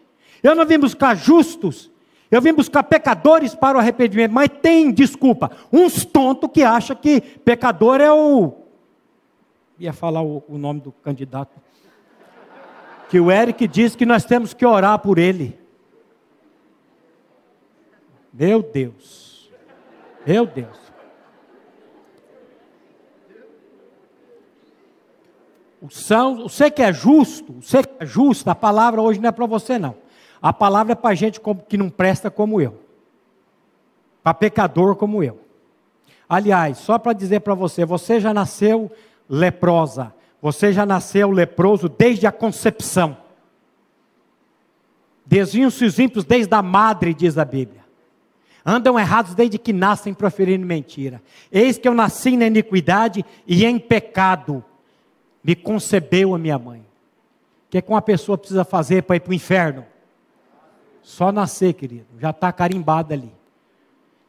Eu 0.41 0.55
não 0.55 0.65
vim 0.65 0.77
buscar 0.77 1.15
justos, 1.15 1.91
eu 2.31 2.41
vim 2.41 2.53
buscar 2.53 2.83
pecadores 2.83 3.55
para 3.55 3.77
o 3.77 3.81
arrependimento. 3.81 4.31
Mas 4.31 4.49
tem, 4.61 4.91
desculpa, 4.91 5.51
uns 5.71 6.05
tontos 6.05 6.49
que 6.53 6.63
acham 6.63 6.95
que 6.95 7.21
pecador 7.21 7.99
é 8.01 8.11
o. 8.11 8.53
Ia 9.79 9.93
falar 9.93 10.21
o, 10.21 10.43
o 10.47 10.57
nome 10.57 10.79
do 10.81 10.91
candidato. 10.91 11.59
Que 13.09 13.19
o 13.19 13.31
Eric 13.31 13.67
disse 13.67 13.97
que 13.97 14.05
nós 14.05 14.23
temos 14.23 14.53
que 14.53 14.65
orar 14.65 14.99
por 14.99 15.17
ele. 15.17 15.59
Meu 18.31 18.61
Deus. 18.61 19.49
Meu 20.25 20.45
Deus. 20.45 20.88
O 25.81 25.89
são, 25.89 26.43
você 26.43 26.69
que 26.69 26.81
é 26.81 26.91
justo, 26.91 27.53
você 27.61 27.83
que 27.83 28.03
é 28.03 28.05
justo, 28.05 28.49
a 28.49 28.55
palavra 28.55 29.01
hoje 29.01 29.19
não 29.19 29.29
é 29.29 29.31
para 29.31 29.45
você 29.45 29.79
não. 29.79 29.95
A 30.41 30.51
palavra 30.51 30.93
é 30.93 30.95
para 30.95 31.15
gente 31.15 31.39
que 31.67 31.77
não 31.77 31.89
presta 31.89 32.29
como 32.29 32.61
eu, 32.61 32.79
para 34.23 34.33
pecador 34.33 34.95
como 34.95 35.23
eu. 35.23 35.39
Aliás, 36.27 36.77
só 36.77 36.97
para 36.99 37.13
dizer 37.13 37.41
para 37.41 37.53
você, 37.53 37.85
você 37.85 38.19
já 38.19 38.33
nasceu 38.33 38.91
leprosa, 39.27 40.13
você 40.41 40.71
já 40.71 40.85
nasceu 40.85 41.31
leproso 41.31 41.89
desde 41.89 42.27
a 42.27 42.31
concepção. 42.31 43.17
Desviam-se 45.25 45.85
os 45.85 45.99
ímpios 45.99 46.25
desde 46.25 46.53
a 46.53 46.61
madre, 46.61 47.13
diz 47.13 47.37
a 47.37 47.45
Bíblia. 47.45 47.83
Andam 48.65 48.99
errados 48.99 49.33
desde 49.33 49.57
que 49.57 49.71
nascem 49.71 50.13
proferindo 50.13 50.65
mentira. 50.65 51.21
Eis 51.51 51.77
que 51.77 51.87
eu 51.87 51.93
nasci 51.93 52.35
na 52.35 52.47
iniquidade 52.47 53.25
e 53.47 53.65
em 53.65 53.79
pecado 53.79 54.63
me 55.43 55.55
concebeu 55.55 56.35
a 56.35 56.37
minha 56.37 56.57
mãe. 56.59 56.79
O 56.79 57.69
que, 57.69 57.77
é 57.77 57.81
que 57.81 57.89
uma 57.89 58.01
pessoa 58.01 58.37
precisa 58.37 58.63
fazer 58.63 59.03
para 59.03 59.15
ir 59.15 59.19
para 59.19 59.31
o 59.31 59.33
inferno? 59.33 59.85
Só 61.01 61.31
nascer, 61.31 61.73
querido, 61.73 62.07
já 62.19 62.31
está 62.31 62.51
carimbado 62.51 63.13
ali. 63.13 63.31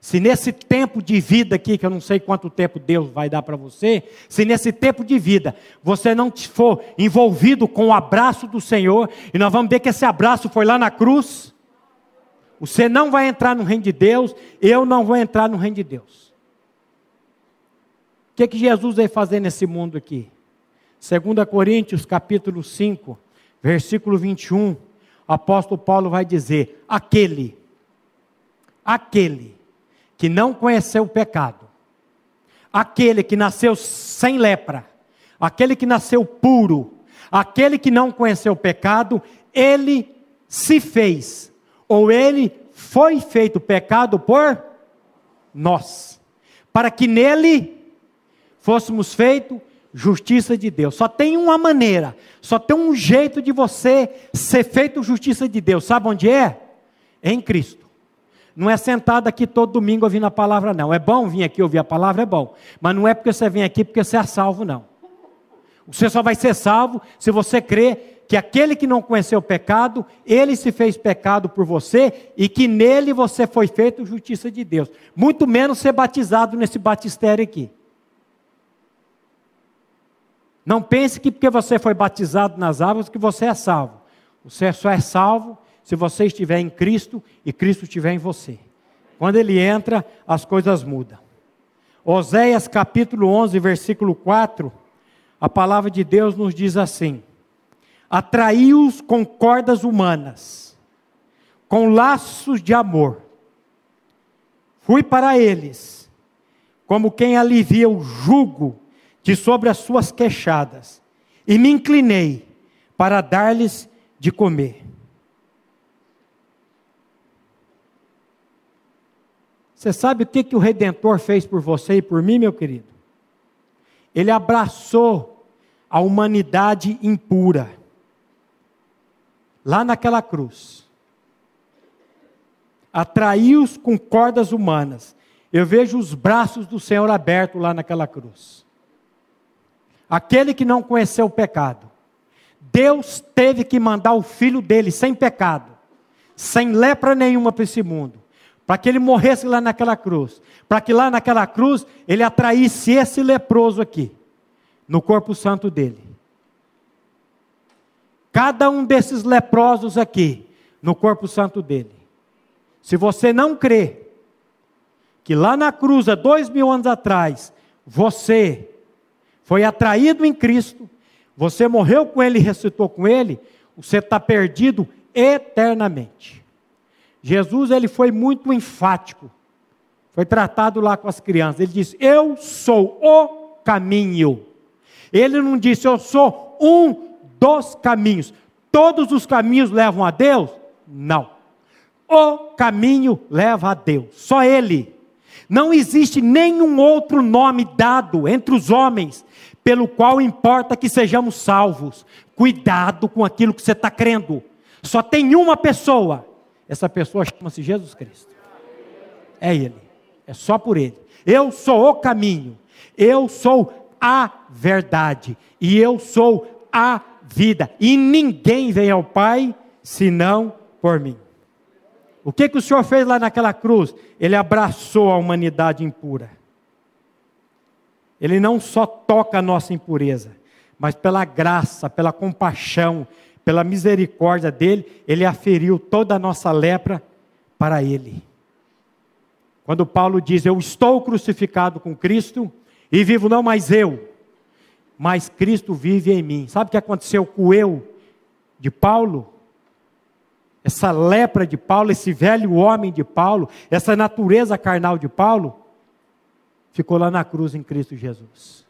se 0.01 0.19
nesse 0.19 0.53
tempo 0.53 1.03
de 1.03 1.21
vida 1.21 1.57
aqui, 1.57 1.77
que 1.77 1.85
eu 1.85 1.91
não 1.91 2.01
sei 2.01 2.19
quanto 2.19 2.49
tempo 2.49 2.79
Deus 2.79 3.11
vai 3.11 3.29
dar 3.29 3.43
para 3.43 3.57
você, 3.57 4.03
se 4.29 4.45
nesse 4.45 4.73
tempo 4.73 5.05
de 5.05 5.19
vida 5.19 5.55
você 5.83 6.15
não 6.15 6.31
for 6.31 6.83
envolvido 6.97 7.69
com 7.69 7.89
o 7.89 7.93
abraço 7.93 8.47
do 8.47 8.61
Senhor, 8.61 9.11
e 9.33 9.39
nós 9.39 9.53
vamos 9.53 9.69
ver 9.69 9.81
que 9.81 9.91
esse 9.91 10.05
abraço 10.05 10.49
foi 10.49 10.65
lá 10.65 10.79
na 10.79 10.91
cruz, 10.91 11.55
você 12.59 12.89
não 12.89 13.11
vai 13.11 13.27
entrar 13.27 13.57
no 13.57 13.63
reino 13.63 13.83
de 13.83 13.93
Deus, 13.93 14.35
eu 14.61 14.85
não 14.85 15.05
vou 15.05 15.17
entrar 15.17 15.49
no 15.49 15.57
reino 15.57 15.77
de 15.77 15.85
Deus. 15.85 16.31
O 18.33 18.37
que, 18.37 18.49
que 18.49 18.59
Jesus 18.59 18.97
veio 18.97 19.09
fazer 19.09 19.41
nesse 19.41 19.67
mundo 19.67 19.99
aqui? 19.99 20.31
2 21.01 21.47
Coríntios 21.49 22.05
capítulo 22.05 22.63
5, 22.63 23.19
versículo 23.63 24.19
21, 24.19 24.73
o 24.73 24.77
apóstolo 25.27 25.79
Paulo 25.79 26.11
vai 26.11 26.27
dizer: 26.27 26.85
aquele, 26.87 27.57
aquele 28.85 29.57
que 30.19 30.29
não 30.29 30.53
conheceu 30.53 31.05
o 31.05 31.09
pecado, 31.09 31.67
aquele 32.71 33.23
que 33.23 33.35
nasceu 33.35 33.75
sem 33.75 34.37
lepra, 34.37 34.87
aquele 35.41 35.75
que 35.75 35.87
nasceu 35.87 36.23
puro, 36.23 36.93
aquele 37.33 37.79
que 37.79 37.91
não 37.91 38.13
conheceu 38.13 38.53
o 38.53 38.57
pecado, 38.57 39.23
ele 39.55 40.15
se 40.47 40.81
fez, 40.81 41.51
ou 41.89 42.13
ele 42.13 42.53
foi 42.73 43.23
feito 43.23 43.59
pecado 43.59 44.21
por 44.21 44.63
nós, 45.55 46.21
para 46.71 46.91
que 46.91 47.07
nele 47.07 47.79
fôssemos 48.61 49.15
feitos 49.15 49.61
justiça 49.93 50.57
de 50.57 50.71
Deus. 50.71 50.95
Só 50.95 51.09
tem 51.09 51.37
uma 51.37 51.59
maneira, 51.59 52.17
só 52.41 52.59
tem 52.59 52.77
um 52.77 52.95
jeito 52.95 53.43
de 53.43 53.53
você 53.53 54.11
ser 54.33 54.65
feito 54.65 55.03
justiça 55.03 55.49
de 55.49 55.61
Deus. 55.61 55.85
Sabe 55.85 56.09
onde 56.09 56.29
é? 56.29 56.61
É 57.23 57.33
em 57.33 57.41
Cristo. 57.41 57.87
Não 58.55 58.69
é 58.69 58.77
sentado 58.77 59.27
aqui 59.27 59.47
todo 59.47 59.73
domingo 59.73 60.05
ouvindo 60.05 60.27
a 60.27 60.31
palavra, 60.31 60.75
não. 60.75 60.93
É 60.93 60.99
bom 60.99 61.29
vir 61.29 61.45
aqui 61.45 61.63
ouvir 61.63 61.79
a 61.79 61.85
palavra, 61.85 62.23
é 62.23 62.27
bom. 62.27 62.55
Mas 62.81 62.95
não 62.95 63.07
é 63.07 63.15
porque 63.15 63.33
você 63.33 63.49
vem 63.49 63.63
aqui 63.63 63.85
porque 63.85 64.03
você 64.03 64.17
é 64.17 64.23
salvo, 64.25 64.65
não. 64.65 64.85
Você 65.87 66.09
só 66.09 66.23
vai 66.23 66.35
ser 66.35 66.55
salvo 66.55 67.01
se 67.19 67.31
você 67.31 67.61
crer 67.61 68.25
que 68.29 68.37
aquele 68.37 68.77
que 68.77 68.87
não 68.87 69.03
conheceu 69.03 69.41
o 69.41 69.43
pecado, 69.43 70.07
ele 70.25 70.55
se 70.55 70.71
fez 70.71 70.97
pecado 70.97 71.49
por 71.49 71.65
você 71.65 72.31
e 72.37 72.49
que 72.49 72.69
nele 72.69 73.13
você 73.13 73.45
foi 73.45 73.67
feito 73.67 74.07
justiça 74.07 74.51
de 74.51 74.63
Deus. 74.63 74.89
Muito 75.17 75.49
menos 75.49 75.79
ser 75.79 75.91
batizado 75.91 76.57
nesse 76.57 76.79
batistério 76.79 77.43
aqui. 77.43 77.71
Não 80.65 80.83
pense 80.83 81.19
que 81.21 81.31
porque 81.31 81.51
você 81.51 81.79
foi 81.79 81.95
batizado 81.95 82.59
nas 82.59 82.81
águas 82.81 83.09
que 83.09 83.19
você 83.19 83.47
é 83.47 83.55
salvo. 83.55 84.01
Você 84.45 84.73
só 84.73 84.91
é 84.91 85.01
salvo 85.01 85.59
se 85.83 85.97
você 85.97 86.27
estiver 86.27 86.59
em 86.59 86.71
Cristo 86.71 87.23
e 87.45 87.53
Cristo 87.53 87.85
estiver 87.85 88.13
em 88.13 88.19
você. 88.19 88.59
Quando 89.19 89.37
ele 89.37 89.59
entra, 89.59 90.07
as 90.27 90.45
coisas 90.45 90.83
mudam. 90.83 91.19
Oséias 92.05 92.67
capítulo 92.67 93.29
11, 93.29 93.59
versículo 93.59 94.15
4, 94.15 94.73
a 95.41 95.49
palavra 95.49 95.91
de 95.91 96.03
Deus 96.03 96.35
nos 96.35 96.55
diz 96.55 96.77
assim: 96.77 97.23
Atraiu-os 98.09 99.01
com 99.01 99.25
cordas 99.25 99.85
humanas, 99.85 100.77
com 101.69 101.91
laços 101.91 102.63
de 102.63 102.73
amor. 102.73 103.23
Fui 104.81 105.03
para 105.03 105.39
eles, 105.39 106.11
como 106.87 107.11
quem 107.11 107.37
alivia 107.37 107.89
o 107.89 108.03
jugo 108.03 108.81
de 109.31 109.37
sobre 109.37 109.69
as 109.69 109.79
suas 109.79 110.11
queixadas, 110.11 111.01
e 111.47 111.57
me 111.57 111.71
inclinei 111.71 112.49
para 112.97 113.21
dar-lhes 113.21 113.89
de 114.19 114.33
comer. 114.33 114.85
Você 119.73 119.93
sabe 119.93 120.25
o 120.25 120.27
que, 120.27 120.43
que 120.43 120.57
o 120.57 120.59
Redentor 120.59 121.21
fez 121.21 121.47
por 121.47 121.61
você 121.61 121.95
e 121.95 122.03
por 122.03 122.21
mim, 122.25 122.41
meu 122.41 122.53
querido? 122.53 122.89
Ele 124.13 124.33
abraçou 124.33 125.47
a 125.89 126.01
humanidade 126.01 126.99
impura, 127.01 127.71
lá 129.65 129.85
naquela 129.85 130.21
cruz. 130.21 130.91
Atraiu-os 132.93 133.77
com 133.77 133.97
cordas 133.97 134.51
humanas. 134.51 135.15
Eu 135.53 135.65
vejo 135.65 136.01
os 136.01 136.15
braços 136.15 136.67
do 136.67 136.81
Senhor 136.81 137.09
abertos 137.09 137.63
lá 137.63 137.73
naquela 137.73 138.09
cruz. 138.09 138.69
Aquele 140.11 140.53
que 140.53 140.65
não 140.65 140.83
conheceu 140.83 141.27
o 141.27 141.31
pecado. 141.31 141.89
Deus 142.61 143.25
teve 143.35 143.65
que 143.65 143.81
mandar 143.81 144.13
o 144.13 144.23
filho 144.23 144.61
dele 144.61 144.91
sem 144.91 145.15
pecado, 145.15 145.71
sem 146.37 146.73
lepra 146.73 147.15
nenhuma 147.15 147.53
para 147.53 147.65
esse 147.65 147.83
mundo 147.83 148.21
para 148.71 148.79
que 148.79 148.89
ele 148.89 149.01
morresse 149.01 149.49
lá 149.49 149.61
naquela 149.61 149.97
cruz, 149.97 150.41
para 150.69 150.81
que 150.81 150.93
lá 150.93 151.11
naquela 151.11 151.45
cruz 151.45 151.85
ele 152.07 152.23
atraísse 152.23 152.93
esse 152.93 153.21
leproso 153.21 153.83
aqui, 153.83 154.13
no 154.87 155.03
corpo 155.03 155.35
santo 155.35 155.69
dele. 155.69 155.99
Cada 158.31 158.71
um 158.71 158.85
desses 158.85 159.25
leprosos 159.25 159.99
aqui, 159.99 160.47
no 160.81 160.95
corpo 160.95 161.27
santo 161.27 161.61
dele. 161.61 161.91
Se 162.81 162.97
você 162.97 163.33
não 163.33 163.57
crê 163.57 164.03
que 165.25 165.35
lá 165.35 165.57
na 165.57 165.73
cruz, 165.73 166.09
há 166.09 166.15
dois 166.15 166.49
mil 166.49 166.71
anos 166.71 166.87
atrás, 166.87 167.53
você 167.85 168.71
foi 169.51 169.65
atraído 169.65 170.25
em 170.25 170.33
Cristo, 170.33 170.89
você 171.37 171.67
morreu 171.67 172.07
com 172.07 172.23
Ele 172.23 172.39
e 172.39 172.41
ressuscitou 172.41 172.89
com 172.89 173.09
Ele, 173.09 173.37
você 173.77 173.99
está 173.99 174.21
perdido 174.21 174.87
eternamente. 175.13 176.41
Jesus 177.21 177.73
ele 177.73 177.89
foi 177.89 178.13
muito 178.13 178.53
enfático. 178.53 179.29
Foi 180.13 180.25
tratado 180.25 180.81
lá 180.81 180.97
com 180.97 181.09
as 181.09 181.19
crianças. 181.19 181.63
Ele 181.63 181.73
disse: 181.73 181.97
Eu 181.99 182.37
sou 182.37 183.01
o 183.03 183.57
caminho. 183.65 184.47
Ele 185.13 185.43
não 185.43 185.59
disse: 185.59 185.85
Eu 185.85 185.99
sou 185.99 186.57
um 186.61 187.17
dos 187.41 187.75
caminhos. 187.75 188.33
Todos 188.71 189.11
os 189.11 189.27
caminhos 189.27 189.73
levam 189.73 190.05
a 190.05 190.13
Deus? 190.13 190.51
Não. 190.87 191.29
O 192.09 192.55
caminho 192.55 193.19
leva 193.29 193.73
a 193.73 193.75
Deus. 193.75 194.11
Só 194.13 194.45
Ele. 194.45 194.95
Não 195.49 195.75
existe 195.75 196.21
nenhum 196.21 196.79
outro 196.79 197.21
nome 197.21 197.69
dado 197.77 198.29
entre 198.29 198.55
os 198.55 198.71
homens 198.71 199.25
pelo 199.63 199.87
qual 199.87 200.21
importa 200.21 200.77
que 200.77 200.89
sejamos 200.89 201.35
salvos. 201.35 202.07
Cuidado 202.35 203.09
com 203.09 203.25
aquilo 203.25 203.55
que 203.55 203.63
você 203.63 203.73
está 203.73 203.91
crendo. 203.91 204.43
Só 204.83 205.03
tem 205.03 205.35
uma 205.35 205.57
pessoa 205.57 206.27
essa 206.71 206.89
pessoa 206.89 207.25
chama-se 207.25 207.65
Jesus 207.65 207.95
Cristo. 207.95 208.33
É 209.41 209.53
Ele. 209.53 209.75
É 210.25 210.33
só 210.33 210.57
por 210.57 210.77
Ele. 210.77 210.97
Eu 211.27 211.51
sou 211.51 211.89
o 211.89 211.95
caminho. 211.97 212.57
Eu 212.97 213.29
sou 213.29 213.91
a 214.01 214.31
verdade. 214.49 215.37
E 215.61 215.77
eu 215.77 215.99
sou 215.99 216.69
a 216.73 217.01
vida. 217.25 217.69
E 217.81 217.97
ninguém 217.97 218.71
vem 218.71 218.89
ao 218.89 219.03
Pai 219.03 219.53
senão 219.83 220.55
por 220.81 221.01
mim. 221.01 221.17
O 222.23 222.33
que, 222.33 222.49
que 222.49 222.59
o 222.59 222.63
Senhor 222.63 222.85
fez 222.85 223.05
lá 223.05 223.19
naquela 223.19 223.53
cruz? 223.53 223.93
Ele 224.21 224.37
abraçou 224.37 225.11
a 225.11 225.17
humanidade 225.17 225.83
impura. 225.83 226.31
Ele 228.21 228.39
não 228.39 228.61
só 228.61 228.85
toca 228.87 229.39
a 229.39 229.43
nossa 229.43 229.73
impureza, 229.73 230.37
mas 230.79 230.95
pela 230.95 231.25
graça, 231.25 231.89
pela 231.89 232.13
compaixão, 232.13 233.07
pela 233.45 233.65
misericórdia 233.65 234.51
dele, 234.51 234.85
ele 235.09 235.25
aferiu 235.25 235.79
toda 235.79 236.15
a 236.15 236.19
nossa 236.19 236.53
lepra 236.53 237.03
para 237.59 237.83
ele. 237.83 238.23
Quando 239.65 239.87
Paulo 239.87 240.21
diz: 240.21 240.45
Eu 240.45 240.59
estou 240.59 241.01
crucificado 241.03 241.81
com 241.81 241.95
Cristo 241.95 242.51
e 242.91 243.05
vivo 243.05 243.29
não 243.29 243.43
mais 243.43 243.71
eu, 243.71 244.09
mas 244.99 245.29
Cristo 245.29 245.75
vive 245.75 246.13
em 246.13 246.23
mim. 246.23 246.47
Sabe 246.49 246.69
o 246.69 246.71
que 246.71 246.77
aconteceu 246.77 247.25
com 247.25 247.47
o 247.47 247.55
eu 247.55 247.87
de 248.59 248.71
Paulo? 248.71 249.33
Essa 250.63 250.91
lepra 250.91 251.47
de 251.47 251.57
Paulo, 251.57 251.91
esse 251.91 252.13
velho 252.13 252.53
homem 252.53 252.93
de 252.93 253.03
Paulo, 253.03 253.49
essa 253.71 253.97
natureza 253.97 254.59
carnal 254.59 254.99
de 254.99 255.09
Paulo, 255.09 255.60
ficou 256.73 256.99
lá 256.99 257.11
na 257.11 257.25
cruz 257.25 257.55
em 257.55 257.63
Cristo 257.63 257.97
Jesus. 257.97 258.67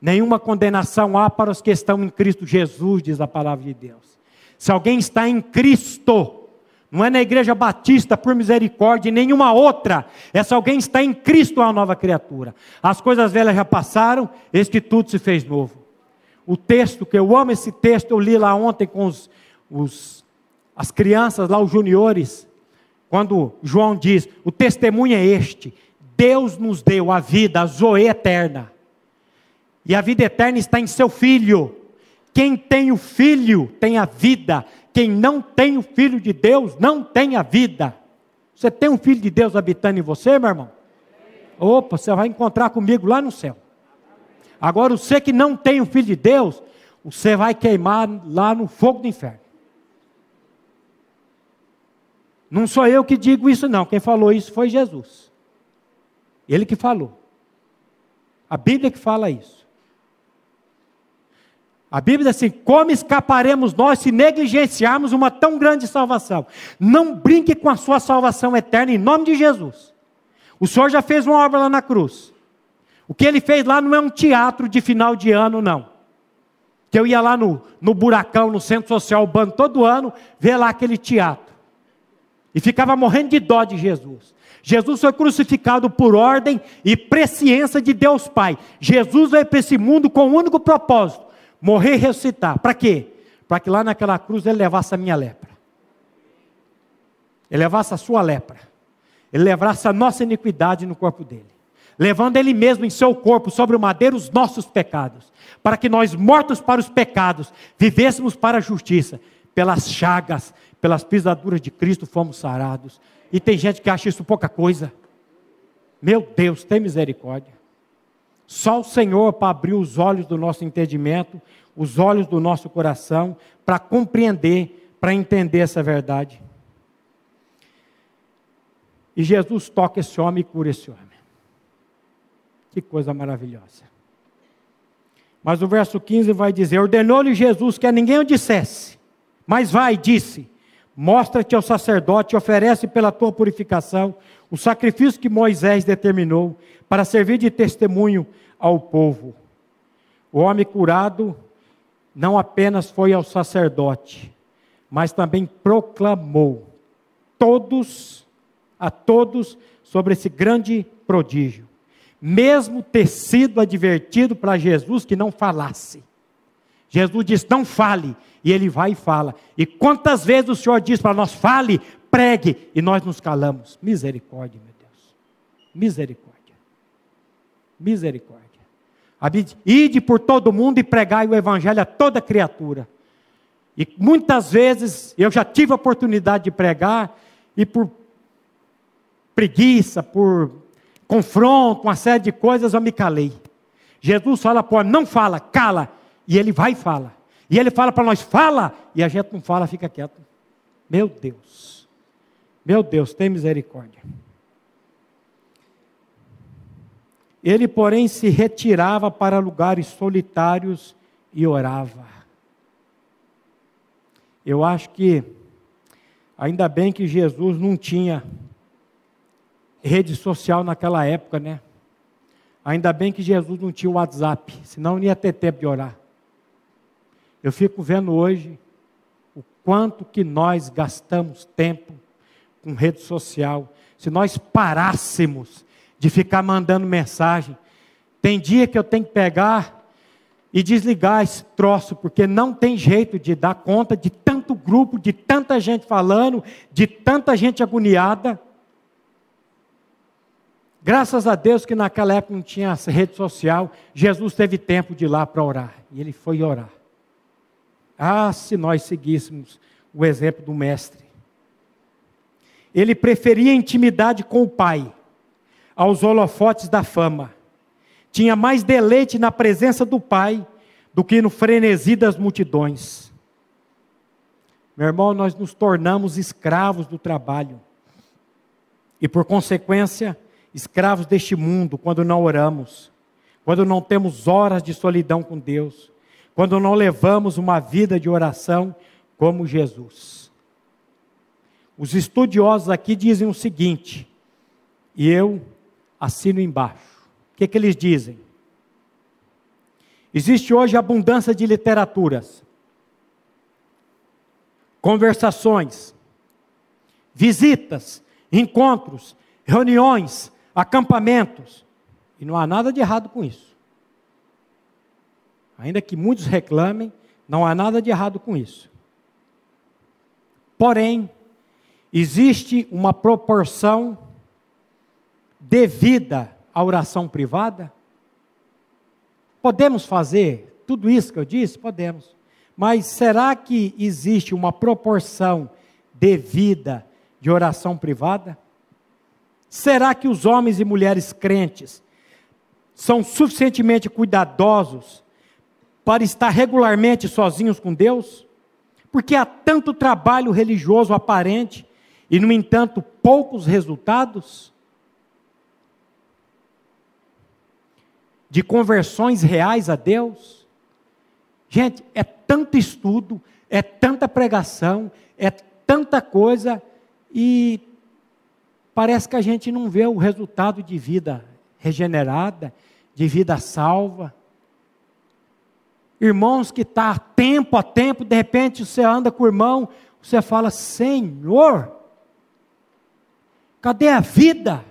Nenhuma 0.00 0.38
condenação 0.38 1.16
há 1.16 1.30
para 1.30 1.50
os 1.50 1.62
que 1.62 1.70
estão 1.70 2.02
em 2.02 2.08
Cristo 2.08 2.46
Jesus, 2.46 3.02
diz 3.02 3.20
a 3.20 3.26
palavra 3.26 3.64
de 3.64 3.74
Deus. 3.74 4.18
Se 4.58 4.70
alguém 4.70 4.98
está 4.98 5.28
em 5.28 5.40
Cristo, 5.40 6.48
não 6.90 7.04
é 7.04 7.10
na 7.10 7.20
igreja 7.20 7.54
batista 7.54 8.16
por 8.16 8.34
misericórdia, 8.34 9.10
nenhuma 9.10 9.52
outra. 9.52 10.06
É 10.32 10.42
se 10.42 10.54
alguém 10.54 10.78
está 10.78 11.02
em 11.02 11.12
Cristo, 11.12 11.60
é 11.60 11.64
uma 11.64 11.72
nova 11.72 11.96
criatura. 11.96 12.54
As 12.82 13.00
coisas 13.00 13.32
velhas 13.32 13.56
já 13.56 13.64
passaram, 13.64 14.28
este 14.52 14.80
tudo 14.80 15.10
se 15.10 15.18
fez 15.18 15.44
novo. 15.44 15.84
O 16.46 16.56
texto, 16.56 17.06
que 17.06 17.18
eu 17.18 17.36
amo 17.36 17.52
esse 17.52 17.72
texto, 17.72 18.10
eu 18.10 18.20
li 18.20 18.36
lá 18.36 18.54
ontem 18.54 18.86
com 18.86 19.06
os, 19.06 19.30
os 19.70 20.24
as 20.76 20.90
crianças, 20.90 21.48
lá 21.48 21.58
os 21.58 21.70
juniores, 21.70 22.46
quando 23.08 23.52
João 23.62 23.96
diz: 23.96 24.28
o 24.44 24.52
testemunho 24.52 25.16
é 25.16 25.24
este: 25.24 25.72
Deus 26.16 26.56
nos 26.58 26.82
deu 26.82 27.10
a 27.10 27.20
vida, 27.20 27.60
a 27.60 27.66
zoe 27.66 28.06
eterna. 28.06 28.72
E 29.84 29.94
a 29.94 30.00
vida 30.00 30.24
eterna 30.24 30.58
está 30.58 30.80
em 30.80 30.86
seu 30.86 31.08
filho. 31.08 31.76
Quem 32.32 32.56
tem 32.56 32.90
o 32.90 32.96
filho 32.96 33.72
tem 33.78 33.98
a 33.98 34.04
vida. 34.04 34.64
Quem 34.92 35.10
não 35.10 35.42
tem 35.42 35.76
o 35.76 35.82
filho 35.82 36.20
de 36.20 36.32
Deus 36.32 36.76
não 36.78 37.02
tem 37.02 37.36
a 37.36 37.42
vida. 37.42 37.94
Você 38.54 38.70
tem 38.70 38.88
um 38.88 38.96
filho 38.96 39.20
de 39.20 39.30
Deus 39.30 39.56
habitando 39.56 39.98
em 39.98 40.02
você, 40.02 40.38
meu 40.38 40.48
irmão? 40.48 40.70
Opa, 41.58 41.96
você 41.96 42.14
vai 42.14 42.28
encontrar 42.28 42.70
comigo 42.70 43.06
lá 43.06 43.20
no 43.20 43.30
céu. 43.30 43.56
Agora, 44.60 44.96
você 44.96 45.20
que 45.20 45.32
não 45.32 45.56
tem 45.56 45.80
um 45.80 45.86
filho 45.86 46.06
de 46.06 46.16
Deus, 46.16 46.62
você 47.04 47.36
vai 47.36 47.54
queimar 47.54 48.08
lá 48.26 48.54
no 48.54 48.66
fogo 48.66 49.00
do 49.00 49.08
inferno. 49.08 49.40
Não 52.50 52.66
sou 52.66 52.86
eu 52.86 53.04
que 53.04 53.16
digo 53.16 53.50
isso, 53.50 53.68
não. 53.68 53.84
Quem 53.84 54.00
falou 54.00 54.32
isso 54.32 54.52
foi 54.52 54.68
Jesus. 54.68 55.30
Ele 56.48 56.66
que 56.66 56.76
falou. 56.76 57.20
A 58.48 58.56
Bíblia 58.56 58.90
que 58.90 58.98
fala 58.98 59.30
isso. 59.30 59.64
A 61.90 62.00
Bíblia 62.00 62.30
diz 62.30 62.36
assim: 62.36 62.50
como 62.50 62.90
escaparemos 62.90 63.72
nós 63.72 64.00
se 64.00 64.10
negligenciarmos 64.10 65.12
uma 65.12 65.30
tão 65.30 65.58
grande 65.58 65.86
salvação? 65.86 66.46
Não 66.78 67.14
brinque 67.14 67.54
com 67.54 67.70
a 67.70 67.76
sua 67.76 68.00
salvação 68.00 68.56
eterna 68.56 68.92
em 68.92 68.98
nome 68.98 69.24
de 69.24 69.36
Jesus. 69.36 69.94
O 70.58 70.66
Senhor 70.66 70.90
já 70.90 71.00
fez 71.00 71.26
uma 71.26 71.44
obra 71.44 71.60
lá 71.60 71.68
na 71.68 71.80
cruz. 71.80 72.32
O 73.06 73.14
que 73.14 73.24
ele 73.24 73.40
fez 73.40 73.64
lá 73.64 73.80
não 73.80 73.94
é 73.94 74.00
um 74.00 74.08
teatro 74.10 74.68
de 74.68 74.80
final 74.80 75.14
de 75.14 75.30
ano, 75.30 75.60
não. 75.62 75.88
Que 76.90 76.98
eu 76.98 77.06
ia 77.06 77.20
lá 77.20 77.36
no, 77.36 77.62
no 77.80 77.94
buracão, 77.94 78.50
no 78.50 78.60
centro 78.60 78.88
social, 78.88 79.26
bando 79.26 79.52
todo 79.52 79.84
ano, 79.84 80.12
ver 80.38 80.56
lá 80.56 80.70
aquele 80.70 80.96
teatro. 80.96 81.54
E 82.54 82.60
ficava 82.60 82.96
morrendo 82.96 83.30
de 83.30 83.40
dó 83.40 83.62
de 83.64 83.76
Jesus. 83.76 84.34
Jesus 84.66 85.02
foi 85.02 85.12
crucificado 85.12 85.90
por 85.90 86.16
ordem 86.16 86.58
e 86.82 86.96
presciência 86.96 87.82
de 87.82 87.92
Deus 87.92 88.26
Pai. 88.26 88.56
Jesus 88.80 89.30
veio 89.30 89.44
para 89.44 89.58
esse 89.58 89.76
mundo 89.76 90.08
com 90.08 90.26
um 90.26 90.34
único 90.34 90.58
propósito: 90.58 91.22
morrer 91.60 91.96
e 91.96 91.98
ressuscitar. 91.98 92.58
Para 92.58 92.72
quê? 92.72 93.08
Para 93.46 93.60
que 93.60 93.68
lá 93.68 93.84
naquela 93.84 94.18
cruz 94.18 94.46
ele 94.46 94.56
levasse 94.56 94.94
a 94.94 94.96
minha 94.96 95.14
lepra. 95.14 95.50
Ele 97.50 97.62
levasse 97.62 97.92
a 97.92 97.98
sua 97.98 98.22
lepra. 98.22 98.56
Ele 99.30 99.44
levasse 99.44 99.86
a 99.86 99.92
nossa 99.92 100.22
iniquidade 100.22 100.86
no 100.86 100.96
corpo 100.96 101.22
dele. 101.24 101.44
Levando 101.98 102.38
ele 102.38 102.54
mesmo 102.54 102.86
em 102.86 102.90
seu 102.90 103.14
corpo 103.14 103.50
sobre 103.50 103.76
o 103.76 103.80
madeiro 103.80 104.16
os 104.16 104.30
nossos 104.30 104.64
pecados. 104.64 105.30
Para 105.62 105.76
que 105.76 105.90
nós, 105.90 106.14
mortos 106.14 106.62
para 106.62 106.80
os 106.80 106.88
pecados, 106.88 107.52
vivêssemos 107.78 108.34
para 108.34 108.56
a 108.56 108.62
justiça. 108.62 109.20
Pelas 109.54 109.90
chagas, 109.90 110.54
pelas 110.80 111.04
pisaduras 111.04 111.60
de 111.60 111.70
Cristo 111.70 112.06
fomos 112.06 112.38
sarados. 112.38 112.98
E 113.34 113.40
tem 113.40 113.58
gente 113.58 113.82
que 113.82 113.90
acha 113.90 114.08
isso 114.08 114.22
pouca 114.22 114.48
coisa. 114.48 114.92
Meu 116.00 116.20
Deus, 116.36 116.62
tem 116.62 116.78
misericórdia. 116.78 117.52
Só 118.46 118.78
o 118.78 118.84
Senhor 118.84 119.32
para 119.32 119.50
abrir 119.50 119.74
os 119.74 119.98
olhos 119.98 120.24
do 120.24 120.38
nosso 120.38 120.64
entendimento, 120.64 121.42
os 121.76 121.98
olhos 121.98 122.28
do 122.28 122.38
nosso 122.38 122.70
coração, 122.70 123.36
para 123.66 123.80
compreender, 123.80 124.94
para 125.00 125.12
entender 125.12 125.58
essa 125.58 125.82
verdade. 125.82 126.40
E 129.16 129.24
Jesus 129.24 129.68
toca 129.68 129.98
esse 129.98 130.20
homem 130.20 130.42
e 130.42 130.44
cura 130.44 130.70
esse 130.70 130.88
homem. 130.88 131.02
Que 132.70 132.80
coisa 132.80 133.12
maravilhosa. 133.12 133.82
Mas 135.42 135.60
o 135.60 135.66
verso 135.66 135.98
15 135.98 136.32
vai 136.32 136.52
dizer: 136.52 136.78
Ordenou-lhe 136.78 137.34
Jesus 137.34 137.78
que 137.78 137.86
a 137.88 137.90
ninguém 137.90 138.20
o 138.20 138.24
dissesse, 138.24 138.96
mas 139.44 139.72
vai, 139.72 139.96
disse: 139.96 140.48
Mostra-te 140.96 141.56
ao 141.56 141.62
sacerdote 141.62 142.34
e 142.34 142.36
oferece 142.36 142.86
pela 142.86 143.10
tua 143.10 143.32
purificação 143.32 144.14
o 144.50 144.56
sacrifício 144.56 145.20
que 145.20 145.28
Moisés 145.28 145.84
determinou 145.84 146.56
para 146.88 147.04
servir 147.04 147.38
de 147.38 147.50
testemunho 147.50 148.26
ao 148.58 148.78
povo. 148.78 149.34
O 150.32 150.40
homem 150.40 150.64
curado 150.64 151.36
não 152.14 152.38
apenas 152.38 152.90
foi 152.90 153.12
ao 153.12 153.24
sacerdote, 153.24 154.32
mas 154.88 155.12
também 155.12 155.46
proclamou 155.46 156.68
todos 157.36 158.24
a 158.78 158.90
todos 158.90 159.58
sobre 159.82 160.12
esse 160.12 160.28
grande 160.28 160.86
prodígio. 161.06 161.68
Mesmo 162.20 162.82
ter 162.82 163.06
sido 163.06 163.60
advertido 163.60 164.36
para 164.36 164.56
Jesus 164.56 165.04
que 165.04 165.16
não 165.16 165.32
falasse. 165.32 166.02
Jesus 166.94 167.24
disse: 167.24 167.46
"Não 167.50 167.64
fale", 167.64 168.16
e 168.44 168.52
ele 168.52 168.68
vai 168.68 168.92
e 168.92 168.94
fala. 168.94 169.34
E 169.58 169.66
quantas 169.66 170.24
vezes 170.24 170.50
o 170.50 170.54
Senhor 170.54 170.80
diz 170.80 171.00
para 171.02 171.12
nós: 171.12 171.32
fale, 171.32 171.80
pregue, 172.08 172.68
e 172.72 172.80
nós 172.80 173.02
nos 173.02 173.18
calamos. 173.18 173.76
Misericórdia, 173.82 174.60
meu 174.64 174.74
Deus. 174.78 175.14
Misericórdia. 175.74 176.54
Misericórdia. 177.80 178.44
Ide 179.66 180.00
por 180.00 180.20
todo 180.20 180.52
mundo 180.52 180.78
e 180.78 180.84
pregai 180.84 181.26
o 181.26 181.34
evangelho 181.34 181.80
a 181.80 181.84
toda 181.84 182.20
criatura. 182.20 182.86
E 183.76 183.88
muitas 183.98 184.52
vezes 184.52 185.14
eu 185.18 185.32
já 185.32 185.44
tive 185.44 185.72
a 185.72 185.74
oportunidade 185.74 186.44
de 186.44 186.50
pregar 186.52 187.18
e 187.56 187.66
por 187.66 187.90
preguiça, 189.34 190.00
por 190.00 190.52
confronto, 191.08 191.82
uma 191.82 191.96
série 191.96 192.22
de 192.22 192.30
coisas 192.30 192.72
eu 192.72 192.80
me 192.80 192.92
calei. 192.92 193.32
Jesus 194.00 194.40
fala, 194.40 194.62
pô, 194.62 194.84
não 194.84 195.04
fala, 195.04 195.40
cala. 195.40 195.90
E 196.26 196.38
ele 196.38 196.52
vai 196.52 196.72
e 196.72 196.74
fala. 196.74 197.14
E 197.48 197.58
ele 197.58 197.70
fala 197.70 197.92
para 197.92 198.04
nós, 198.04 198.20
fala, 198.20 198.74
e 198.94 199.02
a 199.02 199.08
gente 199.08 199.32
não 199.32 199.40
fala, 199.40 199.66
fica 199.66 199.88
quieto. 199.88 200.20
Meu 200.88 201.08
Deus, 201.08 201.88
meu 202.64 202.82
Deus, 202.82 203.12
tem 203.12 203.28
misericórdia. 203.28 204.02
Ele, 207.42 207.68
porém, 207.68 208.08
se 208.08 208.30
retirava 208.30 209.10
para 209.10 209.38
lugares 209.38 209.86
solitários 209.86 210.96
e 211.32 211.46
orava. 211.46 212.06
Eu 214.46 214.64
acho 214.64 214.88
que, 214.90 215.22
ainda 216.38 216.68
bem 216.68 216.90
que 216.90 217.06
Jesus 217.06 217.58
não 217.58 217.76
tinha 217.76 218.24
rede 219.82 220.16
social 220.16 220.64
naquela 220.64 221.04
época, 221.04 221.38
né? 221.38 221.60
Ainda 222.64 222.92
bem 222.94 223.12
que 223.12 223.22
Jesus 223.22 223.60
não 223.60 223.70
tinha 223.70 223.90
o 223.90 223.94
WhatsApp, 223.94 224.58
senão 224.64 224.96
não 224.96 225.02
ia 225.04 225.14
ter 225.14 225.34
tempo 225.34 225.60
de 225.60 225.66
orar. 225.66 225.94
Eu 227.44 227.52
fico 227.52 227.82
vendo 227.82 228.10
hoje 228.10 228.58
o 229.36 229.44
quanto 229.62 230.02
que 230.02 230.24
nós 230.24 230.70
gastamos 230.70 231.44
tempo 231.54 231.92
com 232.62 232.72
rede 232.72 233.02
social. 233.02 233.70
Se 233.98 234.08
nós 234.08 234.38
parássemos 234.38 235.62
de 235.98 236.08
ficar 236.08 236.42
mandando 236.42 236.86
mensagem, 236.86 237.54
tem 238.22 238.40
dia 238.40 238.66
que 238.66 238.78
eu 238.78 238.82
tenho 238.82 239.04
que 239.04 239.12
pegar 239.12 239.84
e 240.54 240.62
desligar 240.62 241.22
esse 241.22 241.44
troço, 241.54 241.94
porque 241.94 242.26
não 242.26 242.50
tem 242.50 242.78
jeito 242.78 243.18
de 243.18 243.34
dar 243.34 243.56
conta 243.56 243.94
de 243.94 244.08
tanto 244.08 244.54
grupo, 244.54 244.98
de 244.98 245.12
tanta 245.12 245.60
gente 245.60 245.84
falando, 245.84 246.42
de 246.72 246.86
tanta 246.86 247.36
gente 247.36 247.62
agoniada. 247.62 248.40
Graças 250.82 251.26
a 251.26 251.34
Deus 251.34 251.66
que 251.66 251.74
naquela 251.74 252.14
época 252.14 252.32
não 252.32 252.42
tinha 252.42 252.72
rede 252.86 253.14
social, 253.14 253.70
Jesus 253.92 254.32
teve 254.32 254.56
tempo 254.56 254.94
de 254.94 255.04
ir 255.04 255.08
lá 255.08 255.26
para 255.26 255.44
orar. 255.44 255.74
E 255.92 256.00
ele 256.00 256.12
foi 256.12 256.42
orar. 256.42 256.70
Ah, 257.98 258.32
se 258.32 258.56
nós 258.56 258.82
seguíssemos 258.82 259.58
o 259.94 260.04
exemplo 260.04 260.44
do 260.44 260.52
Mestre. 260.52 261.04
Ele 262.74 262.94
preferia 262.94 263.54
intimidade 263.54 264.24
com 264.24 264.42
o 264.42 264.48
Pai 264.48 264.92
aos 265.76 266.02
holofotes 266.02 266.68
da 266.68 266.82
fama. 266.82 267.32
Tinha 268.10 268.34
mais 268.34 268.64
deleite 268.64 269.18
na 269.18 269.30
presença 269.30 269.84
do 269.84 270.00
Pai 270.00 270.44
do 270.92 271.04
que 271.04 271.22
no 271.22 271.30
frenesi 271.30 271.94
das 271.94 272.16
multidões. 272.16 273.12
Meu 274.76 274.88
irmão, 274.88 275.14
nós 275.14 275.36
nos 275.36 275.54
tornamos 275.54 276.18
escravos 276.18 276.86
do 276.86 276.98
trabalho. 276.98 277.60
E 279.00 279.06
por 279.06 279.24
consequência, 279.24 280.18
escravos 280.52 281.06
deste 281.06 281.36
mundo 281.36 281.78
quando 281.78 282.04
não 282.04 282.22
oramos, 282.22 282.92
quando 283.44 283.64
não 283.64 283.80
temos 283.80 284.26
horas 284.26 284.62
de 284.62 284.74
solidão 284.74 285.22
com 285.22 285.38
Deus 285.38 285.93
quando 286.34 286.58
não 286.58 286.74
levamos 286.74 287.38
uma 287.38 287.60
vida 287.60 287.98
de 287.98 288.08
oração 288.08 288.74
como 289.16 289.46
Jesus. 289.46 290.32
Os 291.78 291.94
estudiosos 291.94 292.68
aqui 292.68 292.96
dizem 292.96 293.28
o 293.28 293.34
seguinte, 293.34 294.08
e 294.94 295.08
eu 295.08 295.42
assino 295.98 296.40
embaixo. 296.40 297.08
O 297.32 297.36
que, 297.36 297.48
que 297.48 297.58
eles 297.58 297.76
dizem? 297.76 298.18
Existe 300.12 300.54
hoje 300.54 300.76
abundância 300.76 301.34
de 301.34 301.46
literaturas, 301.46 302.44
conversações, 304.80 305.94
visitas, 307.12 308.02
encontros, 308.30 309.16
reuniões, 309.44 310.30
acampamentos, 310.54 311.64
e 312.20 312.24
não 312.24 312.36
há 312.36 312.46
nada 312.46 312.72
de 312.72 312.80
errado 312.80 313.08
com 313.08 313.24
isso. 313.24 313.53
Ainda 315.58 315.80
que 315.80 315.96
muitos 315.96 316.26
reclamem, 316.26 316.92
não 317.28 317.46
há 317.46 317.54
nada 317.54 317.80
de 317.80 317.90
errado 317.90 318.18
com 318.18 318.36
isso. 318.36 318.70
Porém, 320.58 321.10
existe 321.92 322.66
uma 322.70 322.92
proporção 322.92 323.98
devida 325.38 326.34
à 326.52 326.62
oração 326.62 327.08
privada? 327.08 327.72
Podemos 329.42 329.84
fazer 329.84 330.62
tudo 330.66 330.88
isso 330.88 331.12
que 331.12 331.18
eu 331.18 331.24
disse? 331.24 331.58
Podemos. 331.58 332.14
Mas 332.56 332.86
será 332.86 333.34
que 333.34 333.74
existe 333.78 334.34
uma 334.34 334.52
proporção 334.52 335.50
devida 335.92 336.86
de 337.20 337.30
oração 337.30 337.76
privada? 337.76 338.38
Será 339.48 339.94
que 339.94 340.08
os 340.08 340.24
homens 340.24 340.60
e 340.60 340.64
mulheres 340.64 341.12
crentes 341.12 341.82
são 342.74 343.04
suficientemente 343.04 343.88
cuidadosos 343.88 345.03
para 345.84 346.02
estar 346.02 346.30
regularmente 346.30 347.08
sozinhos 347.08 347.60
com 347.60 347.74
Deus? 347.74 348.26
Porque 348.90 349.14
há 349.14 349.26
tanto 349.26 349.74
trabalho 349.74 350.30
religioso 350.30 350.94
aparente 350.94 351.66
e, 352.10 352.18
no 352.18 352.32
entanto, 352.32 352.80
poucos 352.80 353.46
resultados? 353.46 354.52
De 358.30 358.42
conversões 358.42 359.22
reais 359.22 359.68
a 359.68 359.76
Deus? 359.76 360.46
Gente, 361.48 361.84
é 361.94 362.02
tanto 362.02 362.56
estudo, 362.56 363.20
é 363.48 363.62
tanta 363.62 364.08
pregação, 364.08 364.90
é 365.16 365.30
tanta 365.30 366.00
coisa 366.00 366.62
e 367.12 367.60
parece 368.74 369.08
que 369.08 369.16
a 369.16 369.20
gente 369.20 369.52
não 369.52 369.70
vê 369.70 369.86
o 369.86 369.96
resultado 369.96 370.62
de 370.62 370.76
vida 370.76 371.24
regenerada, 371.58 372.52
de 372.94 373.06
vida 373.06 373.38
salva. 373.38 374.14
Irmãos 376.00 376.50
que 376.50 376.62
está 376.62 376.98
tempo 376.98 377.56
a 377.56 377.62
tempo, 377.62 378.04
de 378.04 378.16
repente 378.16 378.64
você 378.64 378.82
anda 378.82 379.10
com 379.10 379.22
o 379.24 379.26
irmão, 379.26 379.68
você 380.02 380.20
fala: 380.20 380.50
Senhor, 380.50 381.72
cadê 383.60 383.88
a 383.88 384.00
vida? 384.00 384.64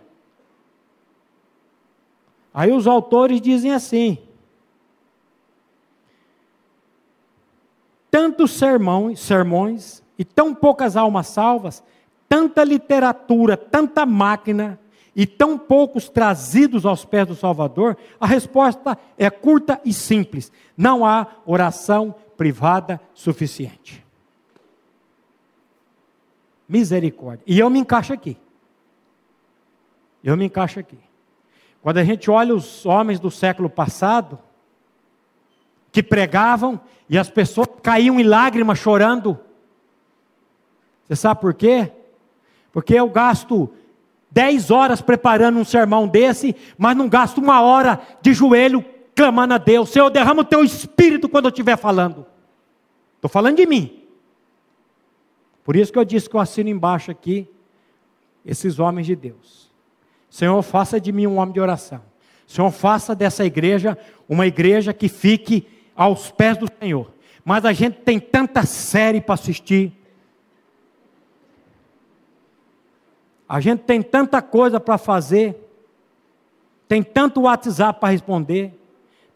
Aí 2.53 2.71
os 2.71 2.85
autores 2.85 3.41
dizem 3.41 3.71
assim: 3.71 4.17
tantos 8.11 8.51
sermões, 8.51 9.19
sermões 9.19 10.03
e 10.19 10.23
tão 10.23 10.53
poucas 10.53 10.95
almas 10.95 11.27
salvas, 11.27 11.83
tanta 12.29 12.63
literatura, 12.63 13.57
tanta 13.57 14.05
máquina 14.05 14.79
e 15.15 15.27
tão 15.27 15.57
poucos 15.57 16.09
trazidos 16.09 16.85
aos 16.85 17.05
pés 17.05 17.27
do 17.27 17.35
Salvador, 17.35 17.97
a 18.19 18.25
resposta 18.25 18.97
é 19.17 19.29
curta 19.29 19.79
e 19.85 19.93
simples: 19.93 20.51
não 20.75 21.05
há 21.05 21.27
oração 21.45 22.15
privada 22.35 22.99
suficiente. 23.13 24.03
Misericórdia. 26.67 27.43
E 27.45 27.59
eu 27.59 27.69
me 27.69 27.79
encaixo 27.79 28.13
aqui. 28.13 28.37
Eu 30.23 30.35
me 30.35 30.45
encaixo 30.45 30.79
aqui. 30.79 30.97
Quando 31.81 31.97
a 31.97 32.03
gente 32.03 32.31
olha 32.31 32.55
os 32.55 32.85
homens 32.85 33.19
do 33.19 33.29
século 33.29 33.69
passado, 33.69 34.39
que 35.91 36.01
pregavam 36.01 36.81
e 37.07 37.19
as 37.19 37.29
pessoas 37.29 37.67
caíam 37.83 38.19
em 38.19 38.23
lágrimas 38.23 38.79
chorando. 38.79 39.39
Você 41.05 41.15
sabe 41.15 41.39
por 41.39 41.53
quê? 41.53 41.91
Porque 42.71 42.95
eu 42.95 43.07
gasto 43.07 43.71
10 44.33 44.71
horas 44.71 44.99
preparando 44.99 45.59
um 45.59 45.63
sermão 45.63 46.07
desse, 46.07 46.55
mas 46.75 46.97
não 46.97 47.07
gasto 47.07 47.37
uma 47.37 47.61
hora 47.61 48.01
de 48.19 48.33
joelho 48.33 48.83
clamando 49.15 49.53
a 49.53 49.59
Deus: 49.59 49.89
Senhor, 49.89 50.09
derrama 50.09 50.41
o 50.41 50.45
teu 50.45 50.63
espírito 50.63 51.29
quando 51.29 51.45
eu 51.45 51.49
estiver 51.49 51.77
falando. 51.77 52.25
Estou 53.15 53.29
falando 53.29 53.57
de 53.57 53.65
mim. 53.67 54.01
Por 55.63 55.75
isso 55.75 55.93
que 55.93 55.99
eu 55.99 56.03
disse 56.03 56.27
que 56.27 56.35
eu 56.35 56.39
assino 56.39 56.67
embaixo 56.67 57.11
aqui 57.11 57.47
esses 58.43 58.79
homens 58.79 59.05
de 59.05 59.15
Deus. 59.15 59.71
Senhor, 60.29 60.61
faça 60.63 60.99
de 60.99 61.11
mim 61.11 61.27
um 61.27 61.37
homem 61.37 61.53
de 61.53 61.59
oração. 61.59 62.01
Senhor, 62.47 62.71
faça 62.71 63.15
dessa 63.15 63.45
igreja 63.45 63.97
uma 64.27 64.47
igreja 64.47 64.91
que 64.93 65.07
fique 65.07 65.67
aos 65.95 66.31
pés 66.31 66.57
do 66.57 66.67
Senhor. 66.81 67.13
Mas 67.45 67.65
a 67.65 67.71
gente 67.71 67.99
tem 67.99 68.19
tanta 68.19 68.65
série 68.65 69.21
para 69.21 69.35
assistir, 69.35 69.93
A 73.47 73.59
gente 73.59 73.81
tem 73.81 74.01
tanta 74.01 74.41
coisa 74.41 74.79
para 74.79 74.97
fazer, 74.97 75.55
tem 76.87 77.03
tanto 77.03 77.41
WhatsApp 77.41 77.99
para 77.99 78.09
responder, 78.09 78.73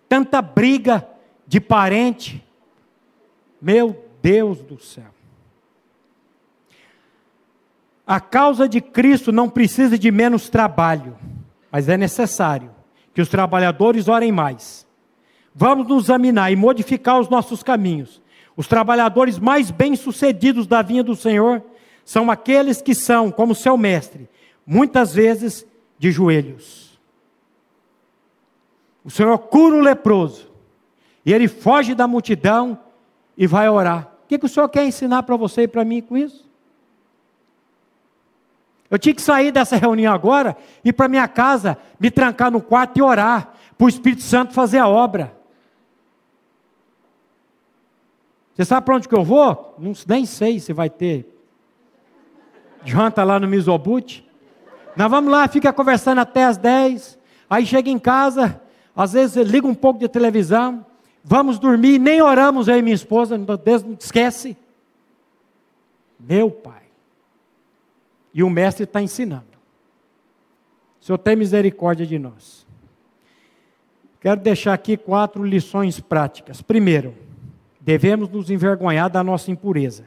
tanta 0.08 0.41
briga 0.41 1.08
de 1.45 1.60
parente. 1.60 2.43
Meu 3.62 4.05
Deus 4.22 4.62
do 4.62 4.80
céu. 4.80 5.18
A 8.05 8.22
causa 8.22 8.70
de 8.70 8.80
Cristo 8.80 9.32
não 9.32 9.49
precisa 9.49 9.97
de 9.97 10.10
menos 10.12 10.49
trabalho, 10.49 11.18
mas 11.70 11.89
é 11.89 11.97
necessário 11.97 12.72
que 13.14 13.22
os 13.22 13.28
trabalhadores 13.28 14.08
orem 14.08 14.32
mais. 14.32 14.88
Vamos 15.53 15.88
nos 15.88 16.05
examinar 16.05 16.51
e 16.51 16.55
modificar 16.55 17.20
os 17.20 17.28
nossos 17.28 17.64
caminhos. 17.64 18.22
Os 18.55 18.68
trabalhadores 18.68 19.39
mais 19.39 19.72
bem-sucedidos 19.72 20.68
da 20.68 20.82
vinha 20.82 21.03
do 21.03 21.16
Senhor 21.16 21.64
são 22.08 22.32
aqueles 22.32 22.82
que 22.82 22.95
são, 22.95 23.30
como 23.30 23.53
seu 23.53 23.78
mestre, 23.78 24.30
muitas 24.66 25.14
vezes 25.14 25.68
de 25.99 26.10
joelhos. 26.10 26.97
O 29.03 29.12
Senhor 29.12 29.38
cura 29.38 29.76
o 29.76 29.82
leproso, 29.82 30.49
e 31.26 31.34
ele 31.34 31.49
foge 31.49 31.93
da 31.93 32.08
multidão 32.08 32.80
e 33.38 33.45
vai 33.45 33.68
orar. 33.68 34.10
O 34.24 34.28
que, 34.30 34.39
que 34.39 34.45
o 34.45 34.49
Senhor 34.49 34.70
quer 34.70 34.86
ensinar 34.86 35.24
para 35.24 35.36
você 35.36 35.64
e 35.64 35.68
para 35.68 35.84
mim 35.84 35.99
com 35.99 36.16
isso? 36.16 36.49
Eu 38.89 38.97
tinha 38.97 39.14
que 39.14 39.22
sair 39.22 39.51
dessa 39.51 39.76
reunião 39.76 40.14
agora, 40.14 40.55
ir 40.86 40.93
para 40.93 41.10
minha 41.10 41.28
casa, 41.28 41.78
me 41.99 42.10
trancar 42.10 42.49
no 42.49 42.62
quarto 42.62 42.97
e 42.97 43.01
orar, 43.01 43.53
para 43.78 43.84
o 43.84 43.89
Espírito 43.89 44.22
Santo 44.22 44.53
fazer 44.53 44.78
a 44.78 44.88
obra. 44.88 45.36
Você 48.55 48.64
sabe 48.64 48.86
para 48.86 48.95
onde 48.95 49.10
que 49.10 49.16
eu 49.16 49.26
vou? 49.26 49.76
Não, 49.78 49.91
nem 50.08 50.26
sei 50.26 50.62
se 50.62 50.72
vai 50.72 50.89
ter 50.89 51.36
janta 52.86 53.23
lá 53.23 53.39
no 53.39 53.47
Misobute. 53.47 54.28
Nós 54.95 55.09
vamos 55.09 55.32
lá, 55.32 55.47
fica 55.47 55.71
conversando 55.71 56.19
até 56.19 56.45
as 56.45 56.57
10. 56.57 57.17
Aí 57.49 57.65
chega 57.65 57.89
em 57.89 57.99
casa, 57.99 58.61
às 58.95 59.13
vezes 59.13 59.36
liga 59.47 59.67
um 59.67 59.75
pouco 59.75 59.99
de 59.99 60.07
televisão. 60.07 60.86
Vamos 61.23 61.59
dormir, 61.59 61.99
nem 61.99 62.21
oramos 62.21 62.67
e 62.67 62.82
minha 62.82 62.95
esposa, 62.95 63.38
Deus 63.38 63.84
não 63.84 63.93
esquece. 63.99 64.57
Meu 66.19 66.49
pai. 66.49 66.84
E 68.34 68.43
o 68.43 68.49
mestre 68.49 68.86
está 68.86 69.01
ensinando. 69.01 69.45
O 71.01 71.05
Senhor 71.05 71.17
tem 71.17 71.36
misericórdia 71.36 72.05
de 72.05 72.17
nós. 72.17 72.65
Quero 74.19 74.41
deixar 74.41 74.73
aqui 74.73 74.97
quatro 74.97 75.43
lições 75.43 75.99
práticas. 75.99 76.61
Primeiro, 76.61 77.13
devemos 77.80 78.30
nos 78.30 78.49
envergonhar 78.49 79.09
da 79.09 79.23
nossa 79.23 79.51
impureza 79.51 80.05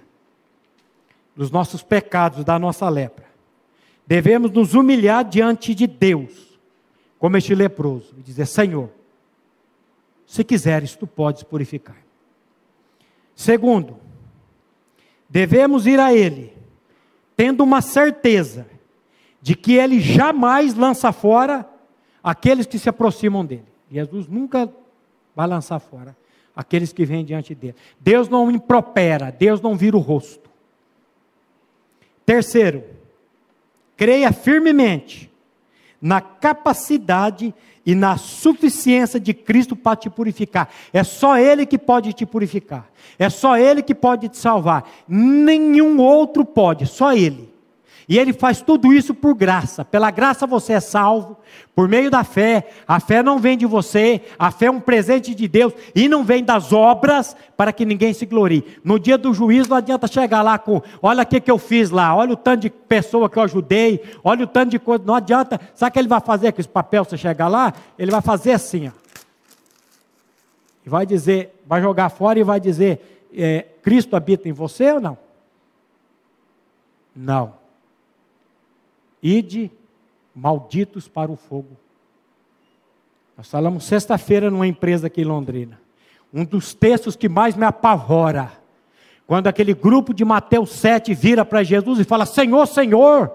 dos 1.34 1.50
nossos 1.50 1.82
pecados, 1.82 2.44
da 2.44 2.58
nossa 2.58 2.88
lepra. 2.88 3.26
Devemos 4.06 4.50
nos 4.50 4.74
humilhar 4.74 5.24
diante 5.24 5.74
de 5.74 5.86
Deus, 5.86 6.58
como 7.18 7.36
este 7.36 7.54
leproso, 7.54 8.14
e 8.18 8.22
dizer: 8.22 8.46
Senhor, 8.46 8.90
se 10.26 10.44
quiseres, 10.44 10.96
tu 10.96 11.06
podes 11.06 11.42
purificar. 11.42 11.96
Segundo, 13.34 13.96
devemos 15.28 15.86
ir 15.86 15.98
a 15.98 16.12
Ele, 16.12 16.52
tendo 17.36 17.62
uma 17.62 17.80
certeza 17.80 18.66
de 19.40 19.54
que 19.54 19.74
Ele 19.74 20.00
jamais 20.00 20.74
lança 20.74 21.12
fora 21.12 21.66
aqueles 22.22 22.66
que 22.66 22.78
se 22.78 22.88
aproximam 22.88 23.44
dele. 23.44 23.64
Jesus 23.90 24.26
nunca 24.26 24.70
vai 25.34 25.46
lançar 25.46 25.78
fora 25.78 26.16
aqueles 26.54 26.92
que 26.92 27.04
vêm 27.04 27.24
diante 27.24 27.54
dele. 27.54 27.76
Deus 27.98 28.28
não 28.28 28.50
impropera, 28.50 29.30
Deus 29.30 29.60
não 29.60 29.76
vira 29.76 29.96
o 29.96 30.00
rosto. 30.00 30.49
Terceiro, 32.30 32.84
creia 33.96 34.30
firmemente 34.30 35.28
na 36.00 36.20
capacidade 36.20 37.52
e 37.84 37.92
na 37.92 38.16
suficiência 38.16 39.18
de 39.18 39.34
Cristo 39.34 39.74
para 39.74 39.96
te 39.96 40.08
purificar. 40.08 40.72
É 40.92 41.02
só 41.02 41.36
Ele 41.36 41.66
que 41.66 41.76
pode 41.76 42.12
te 42.12 42.24
purificar. 42.24 42.88
É 43.18 43.28
só 43.28 43.58
Ele 43.58 43.82
que 43.82 43.96
pode 43.96 44.28
te 44.28 44.38
salvar. 44.38 44.88
Nenhum 45.08 45.98
outro 45.98 46.44
pode, 46.44 46.86
só 46.86 47.12
Ele. 47.12 47.49
E 48.10 48.18
ele 48.18 48.32
faz 48.32 48.60
tudo 48.60 48.92
isso 48.92 49.14
por 49.14 49.36
graça. 49.36 49.84
Pela 49.84 50.10
graça 50.10 50.44
você 50.44 50.72
é 50.72 50.80
salvo, 50.80 51.36
por 51.76 51.88
meio 51.88 52.10
da 52.10 52.24
fé. 52.24 52.68
A 52.86 52.98
fé 52.98 53.22
não 53.22 53.38
vem 53.38 53.56
de 53.56 53.66
você, 53.66 54.20
a 54.36 54.50
fé 54.50 54.66
é 54.66 54.70
um 54.70 54.80
presente 54.80 55.32
de 55.32 55.46
Deus 55.46 55.72
e 55.94 56.08
não 56.08 56.24
vem 56.24 56.42
das 56.42 56.72
obras 56.72 57.36
para 57.56 57.72
que 57.72 57.84
ninguém 57.84 58.12
se 58.12 58.26
glorie. 58.26 58.64
No 58.82 58.98
dia 58.98 59.16
do 59.16 59.32
juízo 59.32 59.70
não 59.70 59.76
adianta 59.76 60.08
chegar 60.08 60.42
lá 60.42 60.58
com, 60.58 60.82
olha 61.00 61.22
o 61.22 61.26
que, 61.26 61.40
que 61.40 61.48
eu 61.48 61.56
fiz 61.56 61.90
lá, 61.90 62.12
olha 62.12 62.32
o 62.32 62.36
tanto 62.36 62.62
de 62.62 62.70
pessoa 62.70 63.30
que 63.30 63.38
eu 63.38 63.44
ajudei, 63.44 64.02
olha 64.24 64.42
o 64.42 64.48
tanto 64.48 64.70
de 64.70 64.80
coisa. 64.80 65.04
Não 65.06 65.14
adianta, 65.14 65.60
sabe 65.72 65.90
o 65.90 65.92
que 65.92 65.98
ele 66.00 66.08
vai 66.08 66.20
fazer 66.20 66.50
com 66.50 66.60
esse 66.60 66.68
papel 66.68 67.04
você 67.04 67.16
chegar 67.16 67.46
lá? 67.46 67.72
Ele 67.96 68.10
vai 68.10 68.20
fazer 68.20 68.50
assim, 68.50 68.88
ó. 68.88 68.92
E 70.84 70.88
vai 70.88 71.06
dizer, 71.06 71.62
vai 71.64 71.80
jogar 71.80 72.08
fora 72.08 72.40
e 72.40 72.42
vai 72.42 72.58
dizer, 72.58 73.22
é, 73.32 73.66
Cristo 73.82 74.16
habita 74.16 74.48
em 74.48 74.52
você 74.52 74.90
ou 74.90 75.00
não? 75.00 75.16
Não. 77.14 77.59
Ide 79.22 79.70
malditos 80.34 81.08
para 81.08 81.30
o 81.30 81.36
fogo. 81.36 81.76
Nós 83.36 83.50
falamos 83.50 83.84
sexta-feira 83.84 84.50
numa 84.50 84.66
empresa 84.66 85.06
aqui 85.06 85.22
em 85.22 85.24
Londrina. 85.24 85.80
Um 86.32 86.44
dos 86.44 86.74
textos 86.74 87.16
que 87.16 87.28
mais 87.28 87.56
me 87.56 87.64
apavora. 87.64 88.52
Quando 89.26 89.46
aquele 89.46 89.74
grupo 89.74 90.12
de 90.12 90.24
Mateus 90.24 90.70
7 90.70 91.14
vira 91.14 91.44
para 91.44 91.62
Jesus 91.62 91.98
e 91.98 92.04
fala: 92.04 92.26
Senhor, 92.26 92.66
Senhor, 92.66 93.32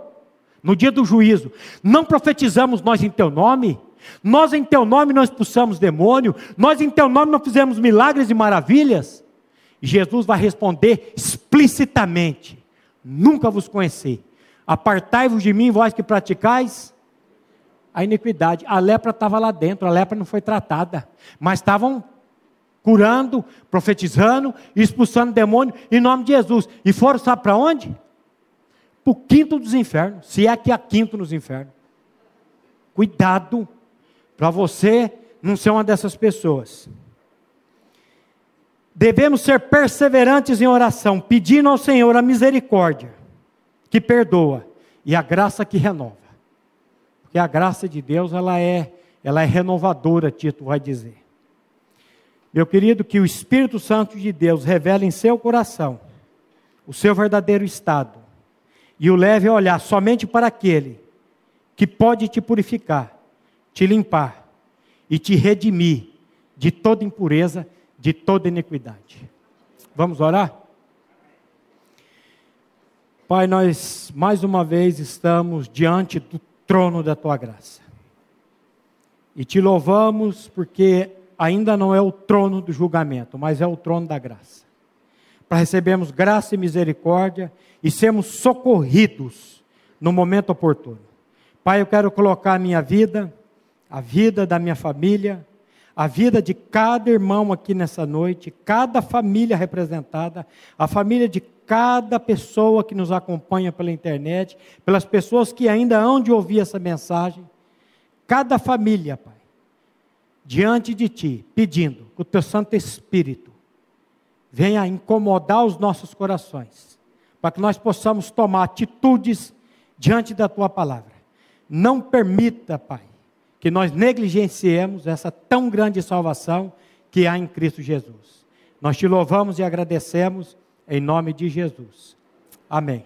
no 0.62 0.76
dia 0.76 0.92
do 0.92 1.06
juízo, 1.06 1.52
não 1.84 2.06
profetizamos 2.06 2.82
nós 2.82 3.02
em 3.04 3.10
teu 3.10 3.30
nome? 3.30 3.80
Nós 4.24 4.54
em 4.54 4.64
teu 4.64 4.86
nome 4.86 5.14
não 5.14 5.24
expulsamos 5.24 5.80
demônio, 5.80 6.36
nós 6.56 6.80
em 6.80 6.90
teu 6.90 7.10
nome 7.10 7.32
não 7.32 7.40
fizemos 7.40 7.80
milagres 7.80 8.30
e 8.30 8.34
maravilhas? 8.34 9.24
Jesus 9.82 10.26
vai 10.26 10.40
responder 10.40 11.14
explicitamente: 11.16 12.64
Nunca 13.04 13.50
vos 13.50 13.68
conheci. 13.68 14.20
Apartai-vos 14.66 15.44
de 15.44 15.54
mim, 15.54 15.72
vós 15.72 15.94
que 15.94 16.04
praticais 16.04 16.94
a 17.94 18.04
iniquidade. 18.04 18.66
A 18.68 18.80
lepra 18.80 19.12
estava 19.12 19.40
lá 19.40 19.52
dentro, 19.52 19.88
a 19.88 19.92
lepra 19.92 20.18
não 20.18 20.26
foi 20.26 20.42
tratada, 20.42 21.08
mas 21.40 21.60
estavam 21.60 22.04
curando, 22.84 23.44
profetizando, 23.72 24.54
expulsando 24.76 25.32
demônio 25.32 25.74
em 25.90 26.00
nome 26.00 26.24
de 26.24 26.34
Jesus. 26.34 26.68
E 26.84 26.92
foram, 26.92 27.18
sabe 27.18 27.42
para 27.42 27.56
onde? 27.56 27.96
Para 29.04 29.12
o 29.12 29.16
quinto 29.16 29.58
dos 29.58 29.74
infernos, 29.74 30.28
se 30.28 30.46
é 30.46 30.56
que 30.58 30.72
há 30.72 30.78
quinto 30.78 31.18
nos 31.18 31.32
infernos. 31.32 31.74
Cuidado, 32.94 33.68
para 34.36 34.50
você 34.50 35.12
não 35.42 35.56
ser 35.56 35.70
uma 35.70 35.84
dessas 35.84 36.16
pessoas. 36.16 36.90
Devemos 38.94 39.42
ser 39.42 39.60
perseverantes 39.60 40.62
em 40.62 40.68
oração, 40.68 41.20
pedindo 41.20 41.70
ao 41.70 41.78
Senhor 41.78 42.16
a 42.16 42.22
misericórdia, 42.22 43.14
que 43.96 44.02
perdoa, 44.02 44.68
e 45.06 45.16
a 45.16 45.22
graça 45.22 45.64
que 45.64 45.78
renova. 45.78 46.18
Porque 47.22 47.40
a 47.40 47.48
graça 47.48 47.88
de 47.88 48.02
Deus, 48.02 48.34
ela 48.34 48.60
é, 48.60 48.92
ela 49.24 49.42
é 49.42 49.46
renovadora, 49.46 50.30
Tito 50.30 50.66
vai 50.66 50.82
dizer. 50.82 51.16
Meu 52.54 52.66
querido, 52.66 53.06
que 53.06 53.22
o 53.22 53.24
Espírito 53.24 53.80
Santo 53.80 54.20
de 54.20 54.34
Deus 54.34 54.66
revele 54.66 55.06
em 55.06 55.12
seu 55.12 55.40
coração 55.40 55.98
o 56.86 56.92
seu 56.92 57.16
verdadeiro 57.16 57.64
estado 57.64 58.20
e 59.00 59.10
o 59.10 59.16
leve 59.16 59.48
a 59.48 59.54
olhar 59.54 59.80
somente 59.80 60.28
para 60.28 60.48
aquele 60.48 61.00
que 61.74 61.88
pode 61.88 62.28
te 62.28 62.42
purificar, 62.42 63.18
te 63.74 63.88
limpar 63.88 64.46
e 65.10 65.18
te 65.18 65.36
redimir 65.36 66.10
de 66.58 66.70
toda 66.70 67.06
impureza, 67.06 67.66
de 67.98 68.12
toda 68.12 68.50
iniquidade. 68.50 69.30
Vamos 69.96 70.20
orar? 70.20 70.65
Pai, 73.28 73.48
nós 73.48 74.12
mais 74.14 74.44
uma 74.44 74.64
vez 74.64 75.00
estamos 75.00 75.68
diante 75.68 76.20
do 76.20 76.40
trono 76.68 77.02
da 77.02 77.16
tua 77.16 77.36
graça. 77.36 77.82
E 79.36 79.44
te 79.44 79.60
louvamos 79.60 80.48
porque 80.48 81.10
ainda 81.36 81.76
não 81.76 81.94
é 81.94 82.00
o 82.00 82.12
trono 82.12 82.62
do 82.62 82.72
julgamento, 82.72 83.36
mas 83.36 83.62
é 83.62 83.66
o 83.66 83.76
trono 83.76 84.06
da 84.06 84.20
graça. 84.20 84.64
Para 85.50 85.58
recebermos 85.58 86.12
graça 86.12 86.54
e 86.54 86.58
misericórdia 86.58 87.52
e 87.82 87.90
sermos 87.90 88.28
socorridos 88.28 89.64
no 90.00 90.14
momento 90.14 90.52
oportuno. 90.52 91.00
Pai, 91.64 91.82
eu 91.82 91.88
quero 91.88 92.12
colocar 92.12 92.54
a 92.54 92.60
minha 92.60 92.80
vida, 92.80 93.34
a 93.90 94.02
vida 94.02 94.46
da 94.46 94.60
minha 94.60 94.76
família, 94.76 95.44
a 95.96 96.08
vida 96.08 96.42
de 96.42 96.54
cada 96.54 97.10
irmão 97.10 97.52
aqui 97.54 97.74
nessa 97.74 98.06
noite, 98.06 98.54
cada 98.66 99.02
família 99.02 99.56
representada, 99.56 100.46
a 100.78 100.88
família 100.88 101.30
de 101.30 101.40
cada 101.40 102.20
pessoa 102.20 102.84
que 102.84 102.94
nos 102.94 103.12
acompanha 103.12 103.72
pela 103.72 103.92
internet, 103.92 104.58
pelas 104.84 105.06
pessoas 105.06 105.54
que 105.54 105.70
ainda 105.70 105.98
hão 105.98 106.20
de 106.20 106.32
ouvir 106.32 106.60
essa 106.60 106.78
mensagem, 106.78 107.48
cada 108.28 108.60
família, 108.60 109.16
Pai 109.16 109.36
diante 110.46 110.94
de 110.94 111.10
Ti, 111.10 111.46
pedindo 111.56 112.06
que 112.16 112.22
o 112.22 112.26
Teu 112.26 112.42
Santo 112.42 112.76
Espírito 112.76 113.52
venha 114.52 114.86
incomodar 114.86 115.66
os 115.66 115.78
nossos 115.78 116.14
corações, 116.14 117.00
para 117.42 117.52
que 117.52 117.60
nós 117.60 117.78
possamos 117.78 118.30
tomar 118.30 118.64
atitudes 118.64 119.54
diante 119.98 120.34
da 120.34 120.48
Tua 120.48 120.70
palavra. 120.70 121.14
Não 121.68 122.00
permita, 122.00 122.78
Pai, 122.78 123.02
que 123.66 123.72
nós 123.72 123.92
negligenciemos 123.92 125.08
essa 125.08 125.32
tão 125.32 125.72
grande 125.72 126.00
salvação 126.00 126.72
que 127.10 127.26
há 127.26 127.36
em 127.36 127.48
Cristo 127.48 127.82
Jesus. 127.82 128.46
Nós 128.80 128.96
te 128.96 129.08
louvamos 129.08 129.58
e 129.58 129.64
agradecemos 129.64 130.56
em 130.88 131.02
nome 131.02 131.34
de 131.34 131.50
Jesus. 131.50 132.16
Amém. 132.70 133.04